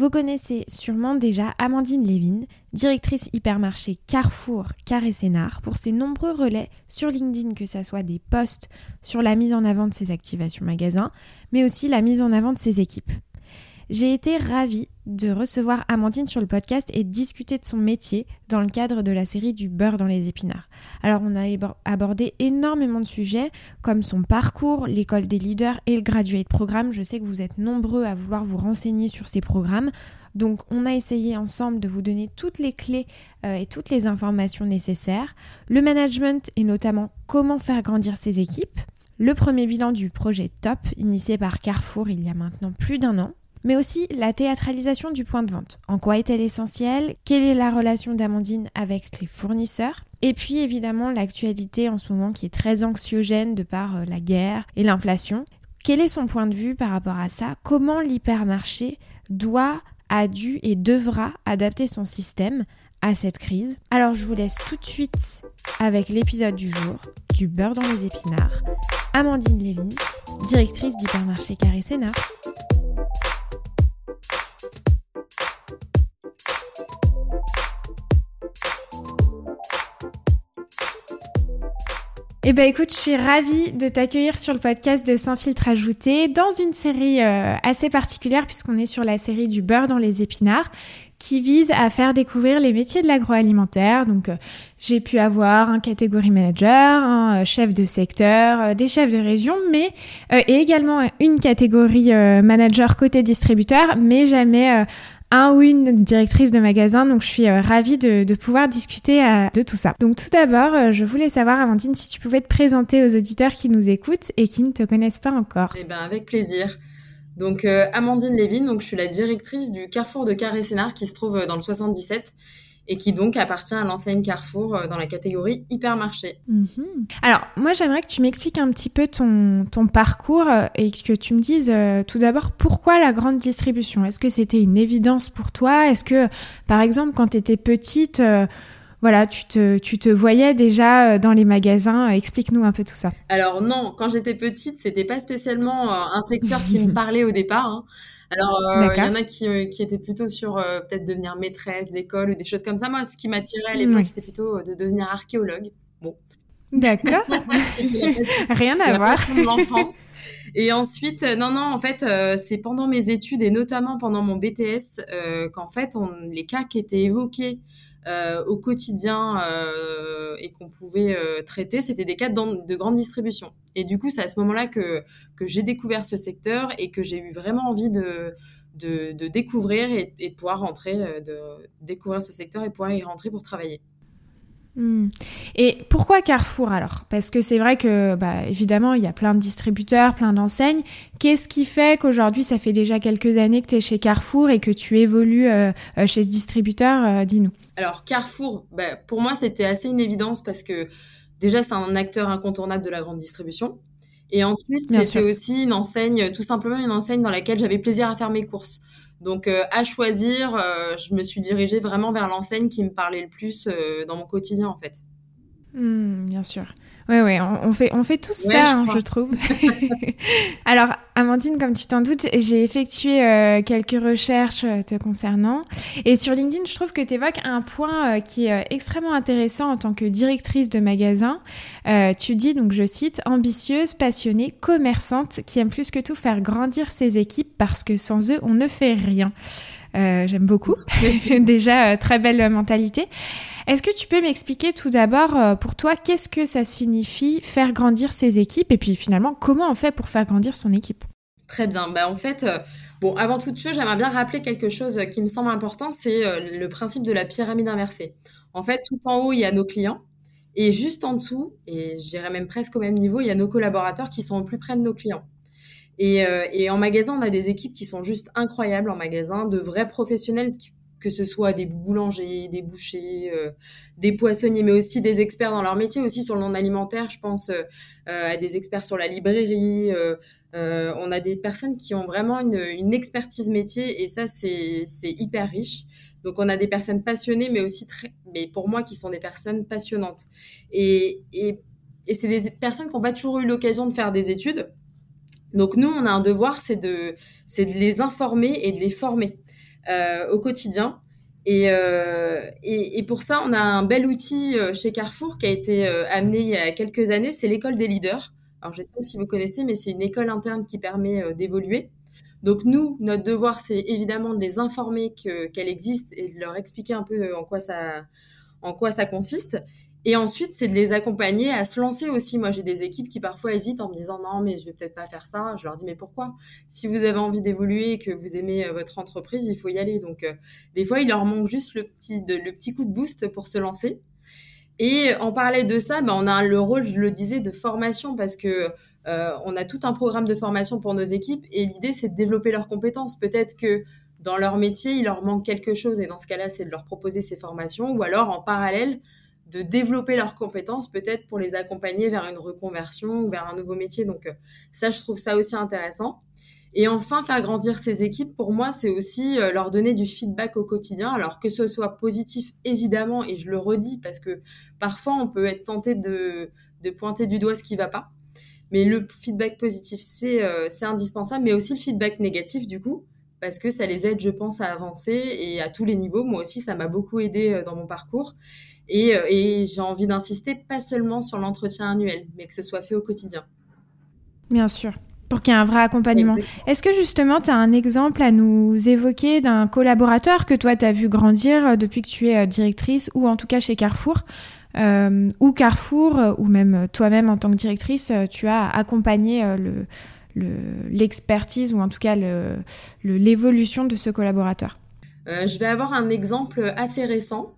[0.00, 2.40] Vous connaissez sûrement déjà Amandine Lévin,
[2.72, 8.18] directrice hypermarché Carrefour Carré Sénard, pour ses nombreux relais sur LinkedIn, que ce soit des
[8.18, 8.70] posts
[9.02, 11.10] sur la mise en avant de ses activations magasins,
[11.52, 13.12] mais aussi la mise en avant de ses équipes.
[13.90, 18.60] J'ai été ravie de recevoir Amandine sur le podcast et discuter de son métier dans
[18.60, 20.68] le cadre de la série du beurre dans les épinards.
[21.02, 21.42] Alors on a
[21.84, 23.50] abordé énormément de sujets
[23.82, 26.92] comme son parcours, l'école des leaders et le graduate programme.
[26.92, 29.90] Je sais que vous êtes nombreux à vouloir vous renseigner sur ces programmes.
[30.36, 33.08] Donc on a essayé ensemble de vous donner toutes les clés
[33.44, 35.34] euh, et toutes les informations nécessaires.
[35.66, 38.78] Le management et notamment comment faire grandir ses équipes.
[39.18, 43.18] Le premier bilan du projet TOP initié par Carrefour il y a maintenant plus d'un
[43.18, 43.32] an
[43.64, 45.78] mais aussi la théâtralisation du point de vente.
[45.88, 47.14] En quoi est-elle essentielle?
[47.24, 50.04] Quelle est la relation d'Amandine avec les fournisseurs?
[50.22, 54.20] Et puis évidemment l'actualité en ce moment qui est très anxiogène de par euh, la
[54.20, 55.44] guerre et l'inflation.
[55.82, 57.54] Quel est son point de vue par rapport à ça?
[57.62, 58.98] Comment l'hypermarché
[59.30, 59.80] doit,
[60.10, 62.64] a dû et devra adapter son système
[63.00, 63.78] à cette crise?
[63.90, 65.42] Alors je vous laisse tout de suite
[65.78, 66.96] avec l'épisode du jour
[67.34, 68.62] du beurre dans les épinards.
[69.14, 69.88] Amandine Lévin,
[70.46, 72.12] directrice d'hypermarché Carré Sénat.
[82.42, 86.26] Eh ben écoute, je suis ravie de t'accueillir sur le podcast de Sans filtre ajouté
[86.26, 90.22] dans une série euh, assez particulière puisqu'on est sur la série du beurre dans les
[90.22, 90.72] épinards
[91.18, 94.06] qui vise à faire découvrir les métiers de l'agroalimentaire.
[94.06, 94.36] Donc euh,
[94.78, 99.54] j'ai pu avoir un catégorie manager, un euh, chef de secteur, des chefs de région,
[99.70, 99.90] mais
[100.32, 104.86] et également une catégorie manager côté distributeur, mais jamais
[105.30, 109.48] un ou une directrice de magasin, donc je suis euh, ravie de, pouvoir discuter euh,
[109.54, 109.94] de tout ça.
[110.00, 113.52] Donc tout d'abord, euh, je voulais savoir, Amandine, si tu pouvais te présenter aux auditeurs
[113.52, 115.74] qui nous écoutent et qui ne te connaissent pas encore.
[115.78, 116.78] Eh ben avec plaisir.
[117.36, 121.46] Donc Amandine Lévin, donc je suis la directrice du Carrefour de Carré-Sénard qui se trouve
[121.46, 122.34] dans le 77
[122.88, 126.38] et qui donc appartient à l'enseigne Carrefour euh, dans la catégorie hypermarché.
[126.48, 127.06] Mhm.
[127.22, 131.12] Alors, moi, j'aimerais que tu m'expliques un petit peu ton, ton parcours euh, et que
[131.12, 134.04] tu me dises euh, tout d'abord pourquoi la grande distribution?
[134.04, 135.88] Est-ce que c'était une évidence pour toi?
[135.88, 136.26] Est-ce que,
[136.66, 138.20] par exemple, quand tu étais petite,
[139.00, 142.08] voilà, tu te, tu te voyais déjà dans les magasins?
[142.08, 143.10] Explique-nous un peu tout ça.
[143.28, 147.66] Alors non, quand j'étais petite, c'était pas spécialement un secteur qui me parlait au départ.
[147.66, 147.84] Hein.
[148.30, 151.36] Alors, euh, il y en a qui, euh, qui étaient plutôt sur euh, peut-être devenir
[151.36, 152.88] maîtresse d'école ou des choses comme ça.
[152.88, 155.70] Moi, ce qui m'attirait à l'époque, c'était plutôt de devenir archéologue.
[156.00, 156.14] Bon.
[156.70, 157.24] D'accord.
[158.50, 159.16] Rien à voir.
[159.16, 160.06] de l'enfance.
[160.54, 162.04] Et ensuite, non, non, en fait,
[162.38, 165.00] c'est pendant mes études et notamment pendant mon BTS
[165.52, 167.58] qu'en fait, on, les cas qui étaient évoqués
[168.06, 172.94] euh, au quotidien euh, et qu'on pouvait euh, traiter, c'était des cas de, de, grande
[172.94, 173.52] distribution.
[173.74, 175.04] Et du coup, c'est à ce moment-là que,
[175.36, 178.34] que j'ai découvert ce secteur et que j'ai eu vraiment envie de,
[178.74, 181.38] de, de découvrir et, et, de pouvoir rentrer, de
[181.82, 183.82] découvrir ce secteur et pouvoir y rentrer pour travailler.
[184.76, 185.08] Hmm.
[185.56, 187.04] Et pourquoi Carrefour alors?
[187.08, 190.82] Parce que c'est vrai que, bah, évidemment, il y a plein de distributeurs, plein d'enseignes.
[191.18, 194.60] Qu'est-ce qui fait qu'aujourd'hui, ça fait déjà quelques années que tu es chez Carrefour et
[194.60, 197.50] que tu évolues euh, euh, chez ce distributeur euh, Dis-nous?
[197.76, 200.86] Alors, Carrefour, bah, pour moi, c'était assez une évidence parce que
[201.40, 203.78] déjà, c'est un acteur incontournable de la grande distribution.
[204.30, 208.14] Et ensuite, c'était aussi une enseigne, tout simplement une enseigne dans laquelle j'avais plaisir à
[208.14, 208.80] faire mes courses.
[209.20, 213.22] Donc euh, à choisir, euh, je me suis dirigée vraiment vers l'enseigne qui me parlait
[213.22, 215.02] le plus euh, dans mon quotidien en fait.
[215.74, 216.64] Hmm, bien sûr.
[217.10, 219.30] Oui, oui, on, fait, on fait tout ça, hein, je, trouve.
[220.64, 225.62] Alors, Amandine, comme tu t'en doutes, j'ai effectué euh, quelques recherches euh, te concernant.
[226.04, 229.72] Et sur LinkedIn, je trouve que tu évoques un point euh, qui est extrêmement intéressant
[229.72, 231.40] en tant que directrice de magasin.
[232.16, 236.92] tu dis, donc je cite, ambitieuse, passionnée, commerçante, qui aime plus que tout faire grandir
[236.92, 239.32] ses équipes parce que sans eux, on ne fait rien.
[239.94, 240.74] J'aime beaucoup.
[241.40, 243.08] Déjà, très belle mentalité.
[243.70, 247.72] Est-ce que tu peux m'expliquer tout d'abord, euh, pour toi, qu'est-ce que ça signifie faire
[247.72, 251.04] grandir ses équipes et puis finalement, comment on fait pour faire grandir son équipe?
[251.46, 251.88] Très bien.
[251.88, 252.58] Bah, en fait, euh,
[253.00, 256.58] bon, avant toute chose, j'aimerais bien rappeler quelque chose qui me semble important, c'est euh,
[256.58, 258.16] le principe de la pyramide inversée.
[258.54, 260.00] En fait, tout en haut, il y a nos clients.
[260.56, 263.36] Et juste en dessous, et je dirais même presque au même niveau, il y a
[263.36, 265.22] nos collaborateurs qui sont au plus près de nos clients.
[266.02, 266.24] Et,
[266.54, 269.86] et, en magasin, on a des équipes qui sont juste incroyables en magasin, de vrais
[269.86, 270.54] professionnels
[271.00, 273.50] que ce soit des boulangers, des bouchers, euh,
[273.98, 277.10] des poissonniers, mais aussi des experts dans leur métier, aussi sur le non alimentaire.
[277.10, 277.64] Je pense euh,
[278.06, 279.90] à des experts sur la librairie.
[279.90, 285.50] Euh, on a des personnes qui ont vraiment une, expertise métier et ça, c'est hyper
[285.50, 285.84] riche.
[286.22, 289.18] Donc, on a des personnes passionnées, mais aussi très, mais pour moi, qui sont des
[289.18, 290.24] personnes passionnantes.
[290.70, 291.60] Et, et,
[292.06, 294.70] et c'est des personnes qui n'ont pas toujours eu l'occasion de faire des études.
[295.54, 297.14] Donc, nous, on a un devoir, c'est de,
[297.58, 299.38] les informer et de les former.
[300.32, 301.00] au quotidien.
[301.46, 301.64] Et,
[302.62, 306.48] et, pour ça, on a un bel outil chez Carrefour qui a été amené il
[306.48, 308.32] y a quelques années, c'est l'école des leaders.
[308.62, 311.34] Alors, je ne sais pas si vous connaissez, mais c'est une école interne qui permet
[311.34, 311.90] d'évoluer.
[312.42, 316.94] Donc nous, notre devoir, c'est évidemment de les informer qu'elle existe et de leur expliquer
[316.94, 319.62] un peu en quoi ça consiste.
[320.04, 322.38] Et ensuite, c'est de les accompagner à se lancer aussi.
[322.38, 324.94] Moi, j'ai des équipes qui parfois hésitent en me disant non, mais je vais peut-être
[324.94, 325.54] pas faire ça.
[325.58, 326.34] Je leur dis mais pourquoi?
[326.68, 329.78] Si vous avez envie d'évoluer et que vous aimez euh, votre entreprise, il faut y
[329.78, 329.98] aller.
[330.00, 330.32] Donc, euh,
[330.74, 333.58] des fois, il leur manque juste le petit, le petit coup de boost pour se
[333.58, 334.00] lancer.
[334.78, 338.16] Et en parallèle de ça, ben, on a le rôle, je le disais, de formation
[338.16, 338.70] parce que
[339.06, 342.16] euh, on a tout un programme de formation pour nos équipes et l'idée, c'est de
[342.16, 343.18] développer leurs compétences.
[343.18, 343.82] Peut-être que
[344.20, 346.84] dans leur métier, il leur manque quelque chose et dans ce cas-là, c'est de leur
[346.84, 349.00] proposer ces formations ou alors en parallèle
[349.50, 353.74] de développer leurs compétences peut-être pour les accompagner vers une reconversion ou vers un nouveau
[353.74, 354.04] métier.
[354.04, 354.32] Donc euh,
[354.72, 356.22] ça, je trouve ça aussi intéressant.
[356.72, 360.56] Et enfin, faire grandir ces équipes, pour moi, c'est aussi euh, leur donner du feedback
[360.56, 361.10] au quotidien.
[361.10, 364.40] Alors que ce soit positif, évidemment, et je le redis parce que
[364.78, 366.50] parfois on peut être tenté de,
[366.82, 368.10] de pointer du doigt ce qui va pas.
[368.70, 373.04] Mais le feedback positif, c'est euh, indispensable, mais aussi le feedback négatif, du coup,
[373.40, 376.22] parce que ça les aide, je pense, à avancer et à tous les niveaux.
[376.22, 378.36] Moi aussi, ça m'a beaucoup aidé dans mon parcours.
[378.90, 382.94] Euh, et, j'ai envie d'insister pas seulement sur l'entretien annuel, mais que ce soit fait
[382.94, 383.44] au quotidien.
[384.50, 384.92] Bien sûr
[385.28, 386.34] pour qu'il y ait un vrai accompagnement.
[386.66, 390.84] Est-ce que justement, tu as un exemple à nous évoquer d'un collaborateur que toi, tu
[390.84, 393.76] as vu grandir euh, depuis que tu es euh, directrice, ou en tout cas chez
[393.76, 394.22] Carrefour,
[394.74, 399.44] ou Carrefour, ou même toi-même en tant que directrice, tu as accompagné
[400.34, 402.16] l'expertise, ou en tout cas
[403.04, 404.80] l'évolution de ce collaborateur?
[405.26, 407.54] Je vais avoir un exemple assez récent.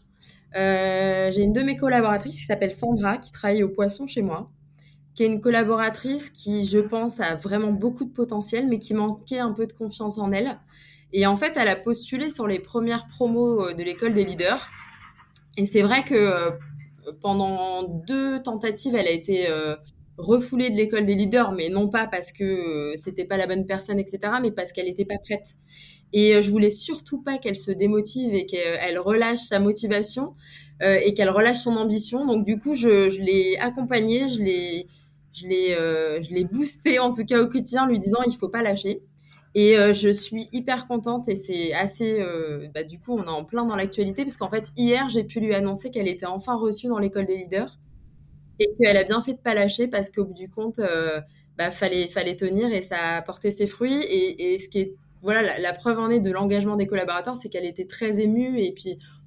[0.57, 4.51] Euh, j'ai une de mes collaboratrices qui s'appelle Sandra, qui travaille au poisson chez moi,
[5.15, 9.39] qui est une collaboratrice qui, je pense, a vraiment beaucoup de potentiel, mais qui manquait
[9.39, 10.59] un peu de confiance en elle.
[11.13, 14.69] Et en fait, elle a postulé sur les premières promos euh, de l'école des leaders.
[15.57, 16.51] Et c'est vrai que euh,
[17.21, 19.49] pendant deux tentatives, elle a été
[20.19, 23.99] refoulée de l'école des leaders, mais non pas parce que c'était pas la bonne personne,
[23.99, 25.57] etc., mais parce qu'elle n'était pas prête.
[26.13, 30.35] Et euh, je voulais surtout pas qu'elle se démotive et qu'elle relâche sa motivation
[30.83, 32.27] euh, et qu'elle relâche son ambition.
[32.27, 34.87] Donc du coup, je, l'ai accompagnée, je l'ai,
[35.33, 38.35] je l'ai, euh, je l'ai boostée en tout cas au quotidien, en lui disant il
[38.37, 39.03] faut pas lâcher.
[39.55, 42.21] Et euh, je suis hyper contente et c'est assez.
[42.21, 45.25] Euh, bah, du coup, on est en plein dans l'actualité parce qu'en fait, hier, j'ai
[45.25, 47.79] pu lui annoncer qu'elle était enfin reçue dans l'école des leaders
[48.63, 50.81] et qu'elle a bien fait de pas lâcher parce qu'au bout du compte,
[51.59, 54.03] bah, fallait, tenir et ça a porté ses fruits.
[54.09, 54.91] Et, ce qui
[55.23, 58.75] voilà, la, preuve en est de l'engagement des collaborateurs, c'est qu'elle était très émue et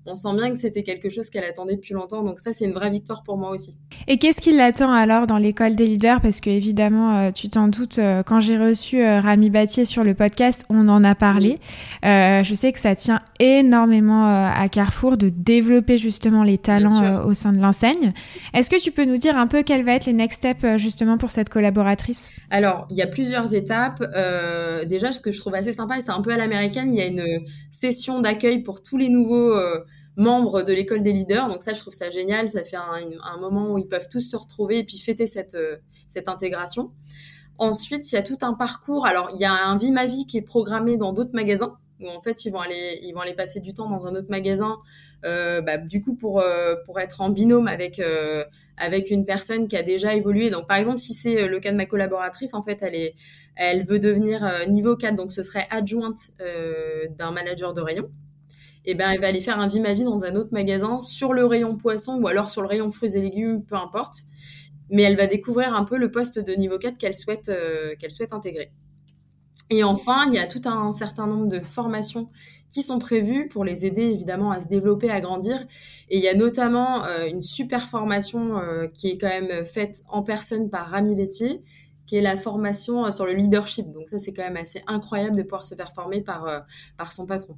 [0.07, 2.21] on sent bien que c'était quelque chose qu'elle attendait depuis longtemps.
[2.21, 3.75] Donc ça, c'est une vraie victoire pour moi aussi.
[4.07, 6.21] Et qu'est-ce qui l'attend alors dans l'école des leaders?
[6.21, 10.03] Parce que évidemment, euh, tu t'en doutes, euh, quand j'ai reçu euh, Rami Battier sur
[10.03, 11.59] le podcast, on en a parlé.
[12.03, 17.51] je sais que ça tient énormément à Carrefour de développer justement les talents au sein
[17.51, 18.13] de l'enseigne.
[18.53, 21.17] Est-ce que tu peux nous dire un peu quels vont être les next steps justement
[21.17, 22.31] pour cette collaboratrice?
[22.49, 24.01] Alors, il y a plusieurs étapes.
[24.87, 27.01] déjà, ce que je trouve assez sympa, et c'est un peu à l'américaine, il y
[27.01, 29.55] a une session d'accueil pour tous les nouveaux
[30.17, 31.47] membres de l'école des leaders.
[31.47, 32.49] Donc ça, je trouve ça génial.
[32.49, 35.77] Ça fait un, moment où ils peuvent tous se retrouver et puis fêter cette, euh,
[36.07, 36.89] cette intégration.
[37.57, 39.05] Ensuite, il y a tout un parcours.
[39.05, 42.09] Alors, il y a un Vie ma vie qui est programmé dans d'autres magasins où
[42.09, 44.79] en fait ils vont aller ils vont aller passer du temps dans un autre magasin
[45.23, 48.01] euh, bah, du coup pour euh, pour être en binôme avec
[48.75, 51.77] avec une personne qui a déjà évolué donc par exemple si c'est le cas de
[51.77, 53.15] ma collaboratrice en fait elle est
[53.55, 56.31] elle veut devenir niveau 4 donc ce serait adjointe
[57.17, 58.03] d'un manager de rayon
[58.85, 61.33] et ben elle va aller faire un vie ma vie dans un autre magasin sur
[61.33, 64.15] le rayon poisson ou alors sur le rayon fruits et légumes, peu importe.
[64.89, 68.33] Mais elle va découvrir un peu le poste de niveau 4 qu'elle souhaite euh, souhaite
[68.33, 68.71] intégrer.
[69.71, 72.27] Et enfin, il y a tout un certain nombre de formations
[72.69, 75.59] qui sont prévues pour les aider évidemment à se développer, à grandir.
[76.09, 80.03] Et il y a notamment euh, une super formation euh, qui est quand même faite
[80.09, 81.63] en personne par Rami Bétier,
[82.05, 83.91] qui est la formation sur le leadership.
[83.91, 86.65] Donc ça, c'est quand même assez incroyable de pouvoir se faire former par,
[86.97, 87.57] par son patron.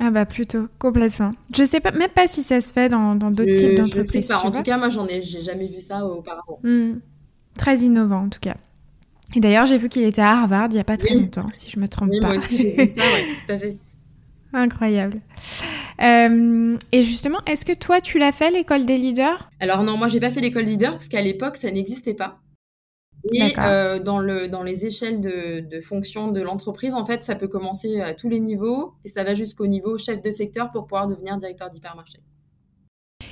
[0.00, 1.34] Ah bah plutôt, complètement.
[1.54, 4.22] Je sais pas, même pas si ça se fait dans d'autres types d'entreprises.
[4.22, 4.46] Je sais pas.
[4.46, 6.58] En tout cas, moi, j'en ai, j'ai jamais vu ça auparavant.
[6.62, 6.94] Hmm.
[7.56, 8.56] Très innovant, en tout cas.
[9.34, 11.70] Et d'ailleurs, j'ai vu qu'il était à Harvard il y a pas très longtemps, si
[11.70, 12.28] je me trompe oui, pas.
[12.28, 13.76] Moi aussi, j'ai vu ça, ouais, tout à fait.
[14.54, 15.20] Incroyable.
[16.02, 19.50] Euh, et justement, est-ce que toi, tu l'as fait, l'école des leaders?
[19.60, 22.36] Alors non, moi, j'ai pas fait l'école des leaders parce qu'à l'époque, ça n'existait pas.
[23.32, 27.36] Et euh, dans, le, dans les échelles de, de fonction de l'entreprise, en fait, ça
[27.36, 30.86] peut commencer à tous les niveaux et ça va jusqu'au niveau chef de secteur pour
[30.86, 32.18] pouvoir devenir directeur d'hypermarché.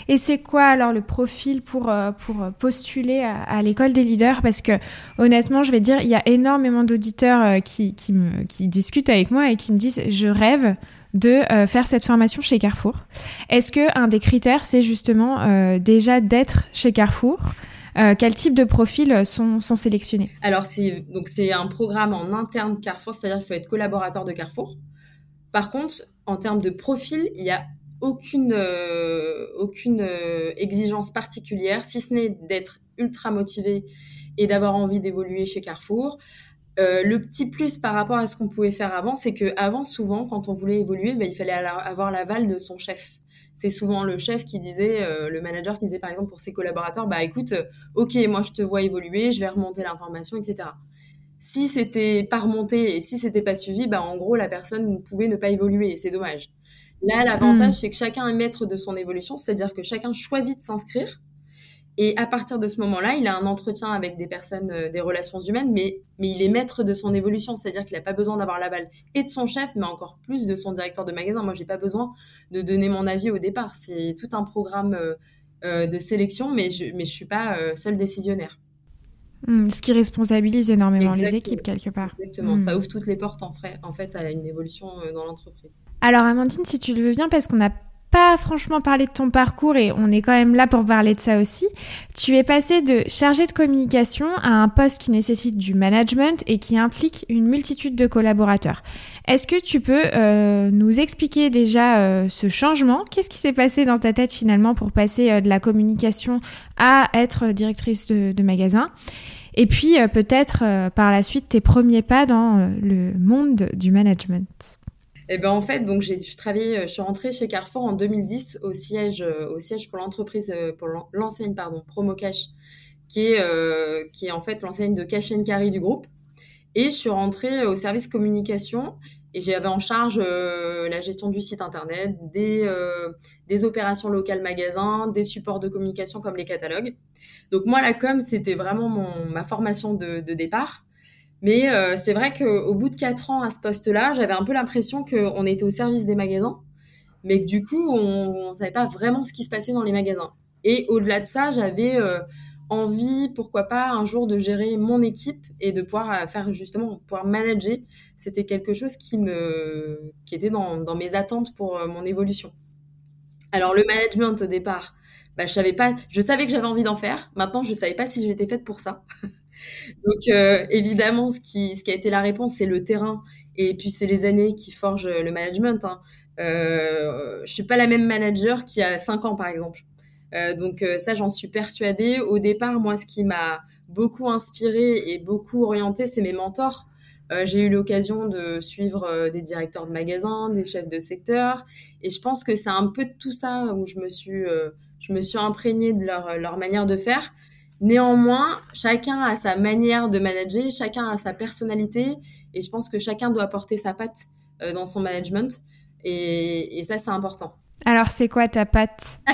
[0.09, 4.42] Et c'est quoi alors le profil pour, euh, pour postuler à, l'école des leaders?
[4.42, 4.73] Parce que
[5.18, 9.09] honnêtement, je vais dire, il y a énormément d'auditeurs euh, qui, qui, me, qui discutent
[9.09, 10.75] avec moi et qui me disent, je rêve
[11.14, 12.97] de euh, faire cette formation chez Carrefour.
[13.50, 17.40] Est-ce que un des critères, c'est justement déjà d'être chez Carrefour?
[18.19, 21.04] Quel type de profils sont, sont sélectionnés Alors, c'est,
[21.52, 24.76] un programme en interne Carrefour, c'est-à-dire qu'il faut être collaborateur de Carrefour.
[25.52, 25.95] Par contre,
[26.26, 27.64] en termes de profil, il y a
[28.00, 33.85] aucune, euh, aucune euh, exigence particulière, si ce n'est d'être ultra motivé
[34.38, 36.19] et d'avoir envie d'évoluer chez Carrefour.
[36.78, 39.85] Euh, le petit plus par rapport à ce qu'on pouvait faire avant, c'est que avant
[39.85, 43.20] souvent, quand on voulait évoluer, bah, il fallait avoir l'aval de son chef.
[43.61, 47.07] C'est souvent le chef qui disait, le manager qui disait par exemple pour ses collaborateurs,
[47.09, 47.52] bah écoute,
[47.95, 50.71] ok, moi je te vois évoluer, je vais remonter l'information, etc.
[51.38, 55.29] Si c'était pas remonté et si c'était pas suivi, bah en gros la personne pouvait
[55.29, 56.50] ne pas évoluer et c'est dommage.
[57.02, 57.73] Là, l'avantage, hmm.
[57.73, 61.21] c'est que chacun est maître de son évolution, c'est-à-dire que chacun choisit de s'inscrire.
[62.02, 65.02] Et à partir de ce moment-là, il a un entretien avec des personnes euh, des
[65.02, 68.38] relations humaines, mais, mais il est maître de son évolution, c'est-à-dire qu'il n'a pas besoin
[68.38, 71.42] d'avoir la balle et de son chef, mais encore plus de son directeur de magasin.
[71.42, 72.11] Moi, j'ai pas besoin
[72.52, 73.75] de donner mon avis au départ.
[73.75, 75.14] C'est tout un programme euh,
[75.62, 78.59] euh, de sélection, mais je mais je suis pas seul décisionnaire.
[79.47, 82.16] Hmm, ce qui responsabilise énormément les équipes quelque part.
[82.19, 82.78] Exactement, ça hmm.
[82.78, 83.52] ouvre toutes les portes en,
[83.83, 85.85] en fait à une évolution dans l'entreprise.
[86.00, 87.73] Alors Amandine, si tu le veux bien, parce qu'on n'a
[88.11, 91.21] pas franchement parlé de ton parcours et on est quand même là pour parler de
[91.21, 91.67] ça aussi.
[92.14, 96.59] Tu es passé de chargé de communication à un poste qui nécessite du management et
[96.59, 98.83] qui implique une multitude de collaborateurs.
[99.26, 103.05] Est-ce que tu peux euh, nous expliquer déjà euh, ce changement?
[103.11, 106.40] Qu'est-ce qui s'est passé dans ta tête finalement pour passer de la communication
[106.79, 108.90] à être directrice de magasin?
[109.55, 113.69] Et puis euh, peut-être euh, par la suite tes premiers pas dans euh, le monde
[113.75, 114.79] du management?
[115.33, 118.59] Eh ben en fait, donc j'ai je travaillais, je suis rentrée chez Carrefour en 2010
[118.63, 122.49] au siège au siège pour l'entreprise pour l'enseigne pardon Promocash
[123.09, 123.41] qui est
[124.13, 126.09] qui est en fait l'enseigne de Cash Carry du groupe.
[126.75, 128.97] Et je suis rentrée au service communication
[129.33, 132.69] et j'avais en charge la gestion du site internet, des,
[133.47, 136.97] des opérations locales magasins, des supports de communication comme les catalogues.
[137.51, 140.85] Donc moi, la com, c'était vraiment mon, ma formation de, de départ.
[141.42, 144.52] Mais euh, c'est vrai qu'au bout de quatre ans à ce poste-là, j'avais un peu
[144.52, 146.61] l'impression qu'on était au service des magasins,
[147.25, 149.92] mais que du coup, on ne savait pas vraiment ce qui se passait dans les
[149.92, 150.30] magasins.
[150.64, 152.20] Et au-delà de ça, j'avais euh,
[152.68, 157.00] envie, pourquoi pas, un jour de gérer mon équipe et de pouvoir euh, faire justement,
[157.06, 157.78] pouvoir manager.
[158.16, 162.52] C'était quelque chose qui me, qui était dans, dans mes attentes pour mon évolution.
[163.52, 164.94] Alors le management au départ,
[165.37, 167.30] bah, je savais pas, je savais que j'avais envie d'en faire.
[167.35, 169.02] Maintenant, je savais pas si j'étais faite pour ça.
[170.07, 173.23] Donc, euh, évidemment, ce qui, a été la réponse, c'est le terrain.
[173.57, 175.85] Et puis, c'est les années qui forgent le management.
[175.85, 176.00] Hein.
[176.40, 179.81] Euh, je suis pas la même manager qui a 5 ans, par exemple.
[180.35, 182.21] Euh, donc, euh, ça, j'en suis persuadée.
[182.21, 186.87] Au départ, moi, ce qui m'a beaucoup inspirée et beaucoup orientée, c'est mes mentors.
[187.45, 191.64] J'ai eu l'occasion de suivre des directeurs de magasins, des chefs de secteur.
[192.02, 195.93] Et je pense que c'est un peu de tout ça où je me suis imprégnée
[195.93, 197.33] de leur manière de faire.
[197.81, 202.17] Néanmoins, chacun a sa manière de manager, chacun a sa personnalité,
[202.53, 204.27] et je pense que chacun doit porter sa patte
[204.63, 205.51] euh, dans son management,
[206.05, 207.53] et, et ça, c'est important.
[207.87, 209.21] Alors, c'est quoi ta patte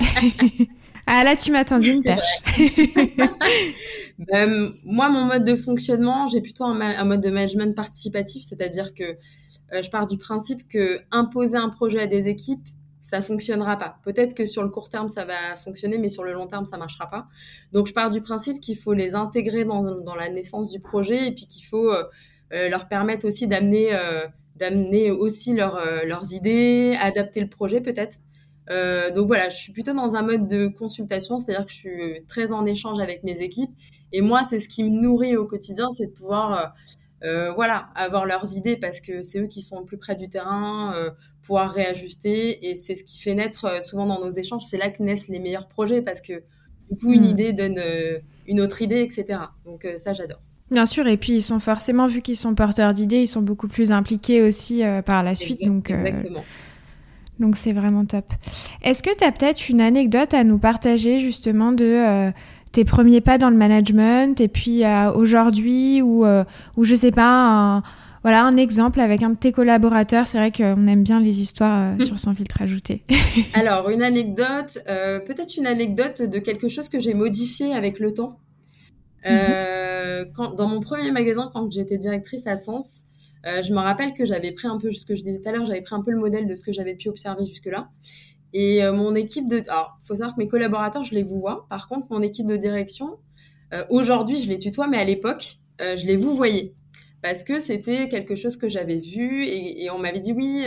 [1.08, 2.42] Ah là, tu m'as tendu une perche.
[4.18, 8.92] ben, moi, mon mode de fonctionnement, j'ai plutôt un, un, mode de management participatif, c'est-à-dire
[8.92, 9.04] que
[9.72, 12.66] euh, je pars du principe que imposer un projet à des équipes,
[13.06, 14.00] ça fonctionnera pas.
[14.02, 16.76] Peut-être que sur le court terme, ça va fonctionner, mais sur le long terme, ça
[16.76, 17.28] marchera pas.
[17.72, 21.28] Donc, je pars du principe qu'il faut les intégrer dans, dans, la naissance du projet
[21.28, 22.02] et puis qu'il faut euh,
[22.52, 28.16] euh, leur permettre aussi d'amener euh, d'amener aussi leur, leurs idées, adapter le projet peut-être.
[29.14, 32.52] donc voilà, je suis plutôt dans un mode de consultation, c'est-à-dire que je suis très
[32.52, 33.70] en échange avec mes équipes.
[34.12, 36.72] Et moi, c'est ce qui me nourrit au quotidien, c'est de pouvoir
[37.24, 40.28] euh, voilà, avoir leurs idées parce que c'est eux qui sont le plus près du
[40.28, 41.10] terrain, euh,
[41.42, 44.90] pouvoir réajuster et c'est ce qui fait naître euh, souvent dans nos échanges, c'est là
[44.90, 46.42] que naissent les meilleurs projets parce que
[46.90, 47.30] du coup une hmm.
[47.30, 47.80] idée donne
[48.46, 49.40] une autre idée, etc.
[49.64, 50.40] Donc ça j'adore.
[50.70, 53.68] Bien sûr, et puis ils sont forcément, vu qu'ils sont porteurs d'idées, ils sont beaucoup
[53.68, 55.64] plus impliqués aussi par la suite.
[55.64, 56.44] donc, exactement.
[57.38, 58.26] Donc c'est vraiment top.
[58.82, 62.32] Est-ce que tu as peut-être une anecdote à nous partager justement de
[62.76, 66.44] tes premiers pas dans le management et puis euh, aujourd'hui ou euh,
[66.76, 67.82] ou je sais pas un,
[68.22, 70.26] voilà un exemple avec un de tes collaborateurs.
[70.26, 73.02] C'est vrai qu'on aime bien les histoires euh, sur son filtre ajouté.
[73.54, 78.38] Alors une anecdote, peut-être une anecdote de quelque chose que j'ai modifié avec le temps.
[79.24, 80.32] Mhm.
[80.36, 83.06] quand, dans mon premier magasin, quand j'étais directrice à Sens,
[83.44, 85.64] je me rappelle que j'avais pris un peu, ce que je disais tout à l'heure,
[85.64, 87.88] j'avais pris un peu le modèle de ce que j'avais pu observer jusque-là.
[88.58, 89.62] Et mon équipe de...
[89.68, 91.66] Alors, faut savoir que mes collaborateurs, je les vous vois.
[91.68, 93.18] Par contre, mon équipe de direction,
[93.90, 96.72] aujourd'hui, je les tutoie, mais à l'époque, je les vous voyais.
[97.20, 100.64] Parce que c'était quelque chose que j'avais vu et, et on m'avait dit oui,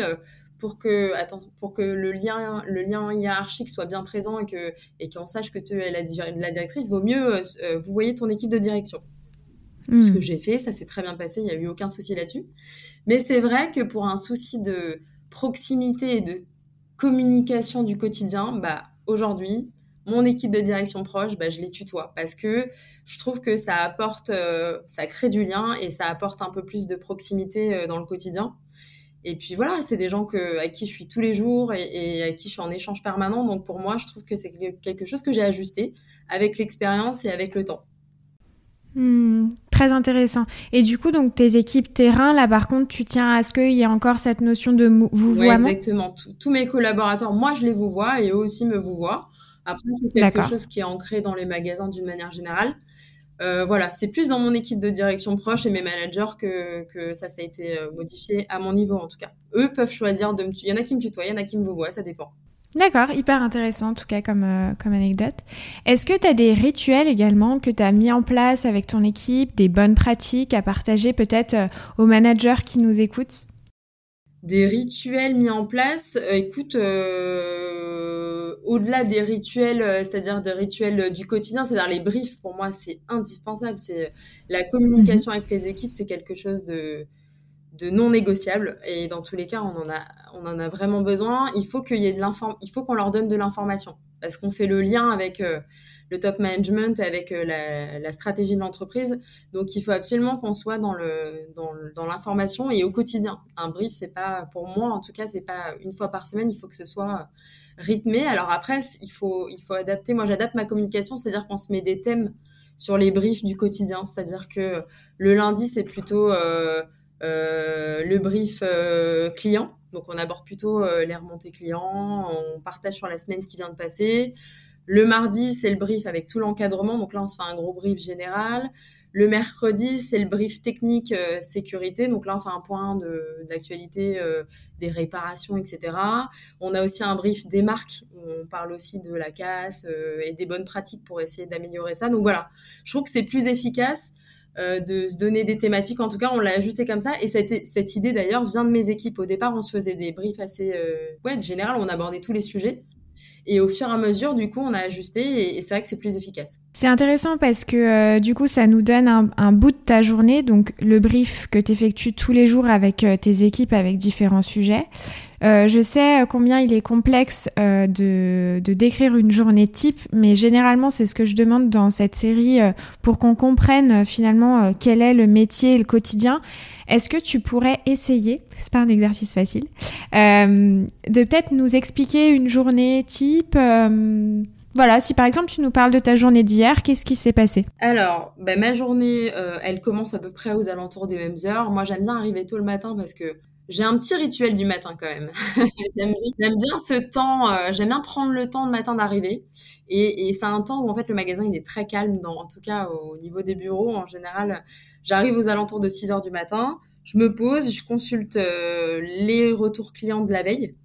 [0.60, 4.74] pour que attends pour que le lien le lien hiérarchique soit bien présent et que
[5.00, 8.14] et qu'on sache que tu es la, la, directrice vaut mieux euh, euh, vous voyez
[8.14, 9.00] ton équipe de direction
[9.88, 10.14] ce hmm.
[10.14, 12.44] que j'ai fait ça s'est très bien passé il n'y a eu aucun souci là-dessus
[13.08, 15.00] mais c'est vrai que pour un souci de
[15.32, 16.44] proximité et de
[17.00, 19.72] communication du quotidien bah aujourd'hui
[20.06, 22.68] mon équipe de direction proche, bah, je les tutoie parce que
[23.06, 26.66] je trouve que ça apporte, euh, ça crée du lien et ça apporte un peu
[26.66, 28.56] plus de proximité dans le quotidien.
[29.26, 32.24] Et puis voilà, c'est des gens que, avec qui je suis tous les jours et,
[32.24, 33.46] avec qui je suis en échange permanent.
[33.46, 34.52] Donc pour moi, je trouve que c'est
[34.82, 35.94] quelque chose que j'ai ajusté
[36.30, 37.84] avec l'expérience et avec le temps.
[39.00, 40.46] Hmm, très intéressant.
[40.74, 43.72] Et du coup, donc tes équipes terrain, là par contre, tu tiens à ce qu'il
[43.72, 45.64] y ait encore cette notion de vouvoiement?
[45.64, 46.14] Oui, exactement.
[46.38, 49.30] Tous mes collaborateurs, moi je les vous vois et eux aussi me vous voient.
[49.64, 52.76] Après, c'est quelque chose qui est ancré dans les magasins d'une manière générale.
[53.42, 57.14] Euh, voilà, c'est plus dans mon équipe de direction proche et mes managers que, que
[57.14, 59.32] ça, ça a été euh, modifié à mon niveau en tout cas.
[59.56, 61.38] Eux peuvent choisir de me Il y en a qui me tutoient, il y en
[61.38, 62.34] a qui me voient, ça dépend.
[62.76, 65.34] D'accord, hyper intéressant en tout cas comme, euh, comme anecdote.
[65.86, 69.02] Est-ce que tu as des rituels également que tu as mis en place avec ton
[69.02, 71.56] équipe, des bonnes pratiques à partager peut-être
[71.98, 73.48] aux managers qui nous écoutent?
[74.44, 76.76] Des rituels mis en place, écoute,
[78.70, 83.00] au-delà des rituels, euh, c'est-à-dire des rituels du quotidien, c'est-à-dire les briefs, pour moi, c'est
[83.08, 83.80] indispensable.
[83.80, 84.12] C'est
[84.48, 85.38] la communication mhm.
[85.38, 87.08] avec les équipes, c'est quelque chose de,
[87.80, 88.80] de non négociable.
[88.86, 90.02] Et dans tous les cas, on en a,
[90.34, 91.50] on en a vraiment besoin.
[91.56, 92.22] Il faut qu'il y ait de
[92.62, 95.60] il faut qu'on leur donne de l'information parce qu'on fait le lien avec euh,
[96.10, 99.20] le top management, avec euh, la, stratégie de l'entreprise.
[99.54, 103.40] Donc, il faut absolument qu'on soit dans le, dans, l'information et au quotidien.
[103.58, 106.50] Un brief, c'est pas, pour moi, en tout cas, c'est pas une fois par semaine.
[106.52, 107.30] Il faut que ce soit
[107.78, 108.26] rythmé.
[108.26, 110.14] Alors après, il faut, il faut adapter.
[110.14, 112.34] Moi, j'adapte ma communication, c'est-à-dire qu'on se met des thèmes
[112.78, 114.06] sur les briefs du quotidien.
[114.08, 114.84] C'est-à-dire que
[115.18, 116.82] le lundi, c'est plutôt euh,
[117.22, 119.76] le brief euh, client.
[119.94, 123.76] Donc, on aborde plutôt les remontées clients, on partage sur la semaine qui vient de
[123.76, 124.36] passer.
[124.86, 126.98] Le mardi, c'est le brief avec tout l'encadrement.
[126.98, 128.70] Donc là, on se fait un gros brief général.
[129.12, 132.08] Le mercredi, c'est le brief technique euh, sécurité.
[132.08, 133.00] Donc là, on fait un point
[133.48, 134.44] d'actualité euh,
[134.80, 135.96] des réparations, etc.
[136.60, 138.04] On a aussi un brief des marques
[138.42, 142.10] on parle aussi de la casse euh, et des bonnes pratiques pour essayer d'améliorer ça.
[142.10, 142.50] Donc voilà,
[142.84, 144.14] je trouve que c'est plus efficace
[144.60, 146.00] de se donner des thématiques.
[146.00, 147.14] En tout cas, on l'a ajusté comme ça.
[147.22, 149.20] Et cette, cette idée, d'ailleurs, vient de mes équipes.
[149.20, 150.74] Au départ, on se faisait des briefs assez...
[151.24, 152.82] ouais, général, on abordait tous les sujets.
[153.46, 155.88] Et au fur et à mesure, du coup, on a ajusté et, c'est vrai que
[155.88, 156.60] c'est plus efficace.
[156.74, 157.78] C'est intéressant parce que
[158.18, 161.58] euh, du coup, ça nous donne un, bout de ta journée, donc le brief que
[161.58, 164.86] tu effectues tous les jours avec euh, tes équipes avec différents sujets.
[165.44, 170.90] Euh, je sais combien il est complexe de, de, décrire une journée type, mais généralement
[170.90, 172.60] c'est ce que je demande dans cette série
[173.02, 176.42] pour qu'on comprenne finalement quel est le métier et le quotidien.
[176.90, 179.64] Est-ce que tu pourrais essayer, c'est pas un exercice facile,
[180.16, 184.44] euh, de peut-être nous expliquer une journée type euh,
[184.76, 187.66] voilà, si par exemple tu nous parles de ta journée d'hier, qu'est-ce qui s'est passé?
[187.80, 191.72] Alors, ben, ma journée, euh, elle commence à peu près aux alentours des mêmes heures.
[191.72, 193.36] Moi, j'aime bien arriver tôt le matin parce que
[193.70, 195.32] j'ai un petit rituel du matin quand même.
[195.98, 199.46] j'aime, bien, ce temps, j'aime bien prendre le temps le matin d'arriver.
[199.88, 202.36] Et, et c'est un temps où en fait le magasin il est très calme, dans,
[202.36, 203.96] en tout cas au niveau des bureaux.
[203.96, 204.64] En général,
[205.04, 209.52] J'arrive aux alentours de 6 heures du matin, je me pose, je consulte euh, les
[209.52, 210.76] retours clients de la veille.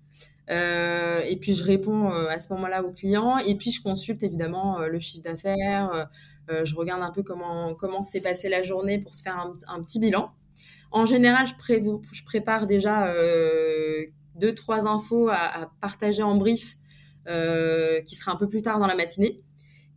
[0.51, 4.23] Euh, et puis je réponds euh, à ce moment-là aux clients et puis je consulte
[4.23, 6.09] évidemment le chiffre d'affaires,
[6.49, 10.01] je regarde un peu comment comment s'est passée la journée pour se faire un, petit
[10.01, 10.31] bilan.
[10.95, 11.53] En général, je,
[12.13, 13.13] je prépare déjà
[14.37, 16.77] deux trois infos à, à, partager en brief
[17.27, 19.43] qui sera un peu plus tard dans la matinée.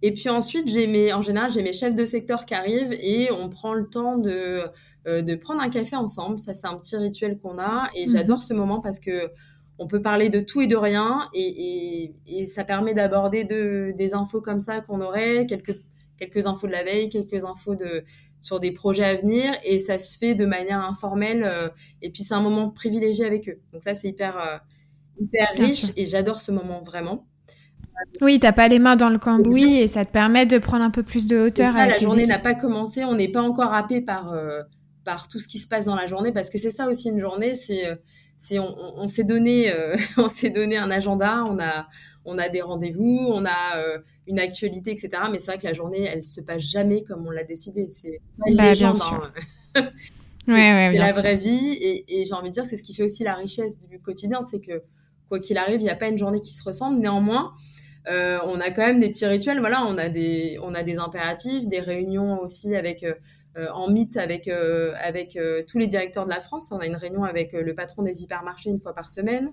[0.01, 3.31] Et puis ensuite, j'ai mes, en général, j'ai mes chefs de secteur qui arrivent et
[3.31, 4.61] on prend le temps de,
[5.07, 6.39] euh, de prendre un café ensemble.
[6.39, 8.11] Ça, c'est un petit rituel qu'on a et mhm.
[8.11, 9.31] j'adore ce moment parce que
[9.79, 13.93] on peut parler de tout et de rien et, et, et ça permet d'aborder de,
[13.95, 15.75] des infos comme ça qu'on aurait, quelques,
[16.17, 18.03] quelques infos de la veille, quelques infos de,
[18.41, 21.69] sur des projets à venir et ça se fait de manière informelle euh,
[22.01, 23.59] et puis c'est un moment privilégié avec eux.
[23.73, 24.57] Donc ça, c'est hyper, euh,
[25.19, 27.25] hyper riche et j'adore ce moment vraiment.
[28.21, 30.91] Oui, t'as pas les mains dans le cambouis et ça te permet de prendre un
[30.91, 31.73] peu plus de hauteur.
[31.73, 34.61] Ça, la journée n'a pas commencé, on n'est pas encore happé par euh,
[35.03, 37.19] par tout ce qui se passe dans la journée parce que c'est ça aussi une
[37.19, 37.85] journée, c'est
[38.37, 39.73] c'est on, on s'est donné
[40.17, 41.87] on s'est donné un agenda, on a
[42.27, 43.81] on a des rendez-vous, on a
[44.27, 45.09] une actualité, etc.
[45.31, 47.87] Mais c'est vrai que la journée, elle se passe jamais comme on l'a décidé.
[47.89, 49.31] C'est bah, bien sûr.
[49.75, 49.81] Hein.
[50.47, 52.93] ouais, ouais, c'est la vraie vie et, et j'ai envie de dire c'est ce qui
[52.93, 54.83] fait aussi la richesse du quotidien, c'est que
[55.29, 56.99] quoi qu'il arrive, il n'y a pas une journée qui se ressemble.
[56.99, 57.53] Néanmoins,
[58.09, 59.59] euh, on a quand même des petits rituels.
[59.59, 63.13] Voilà, on a des, on a des impératifs, des réunions aussi avec euh,
[63.73, 66.71] en mythe avec avec tous les directeurs de la France.
[66.71, 69.51] On a une réunion avec le patron des hypermarchés une fois par semaine.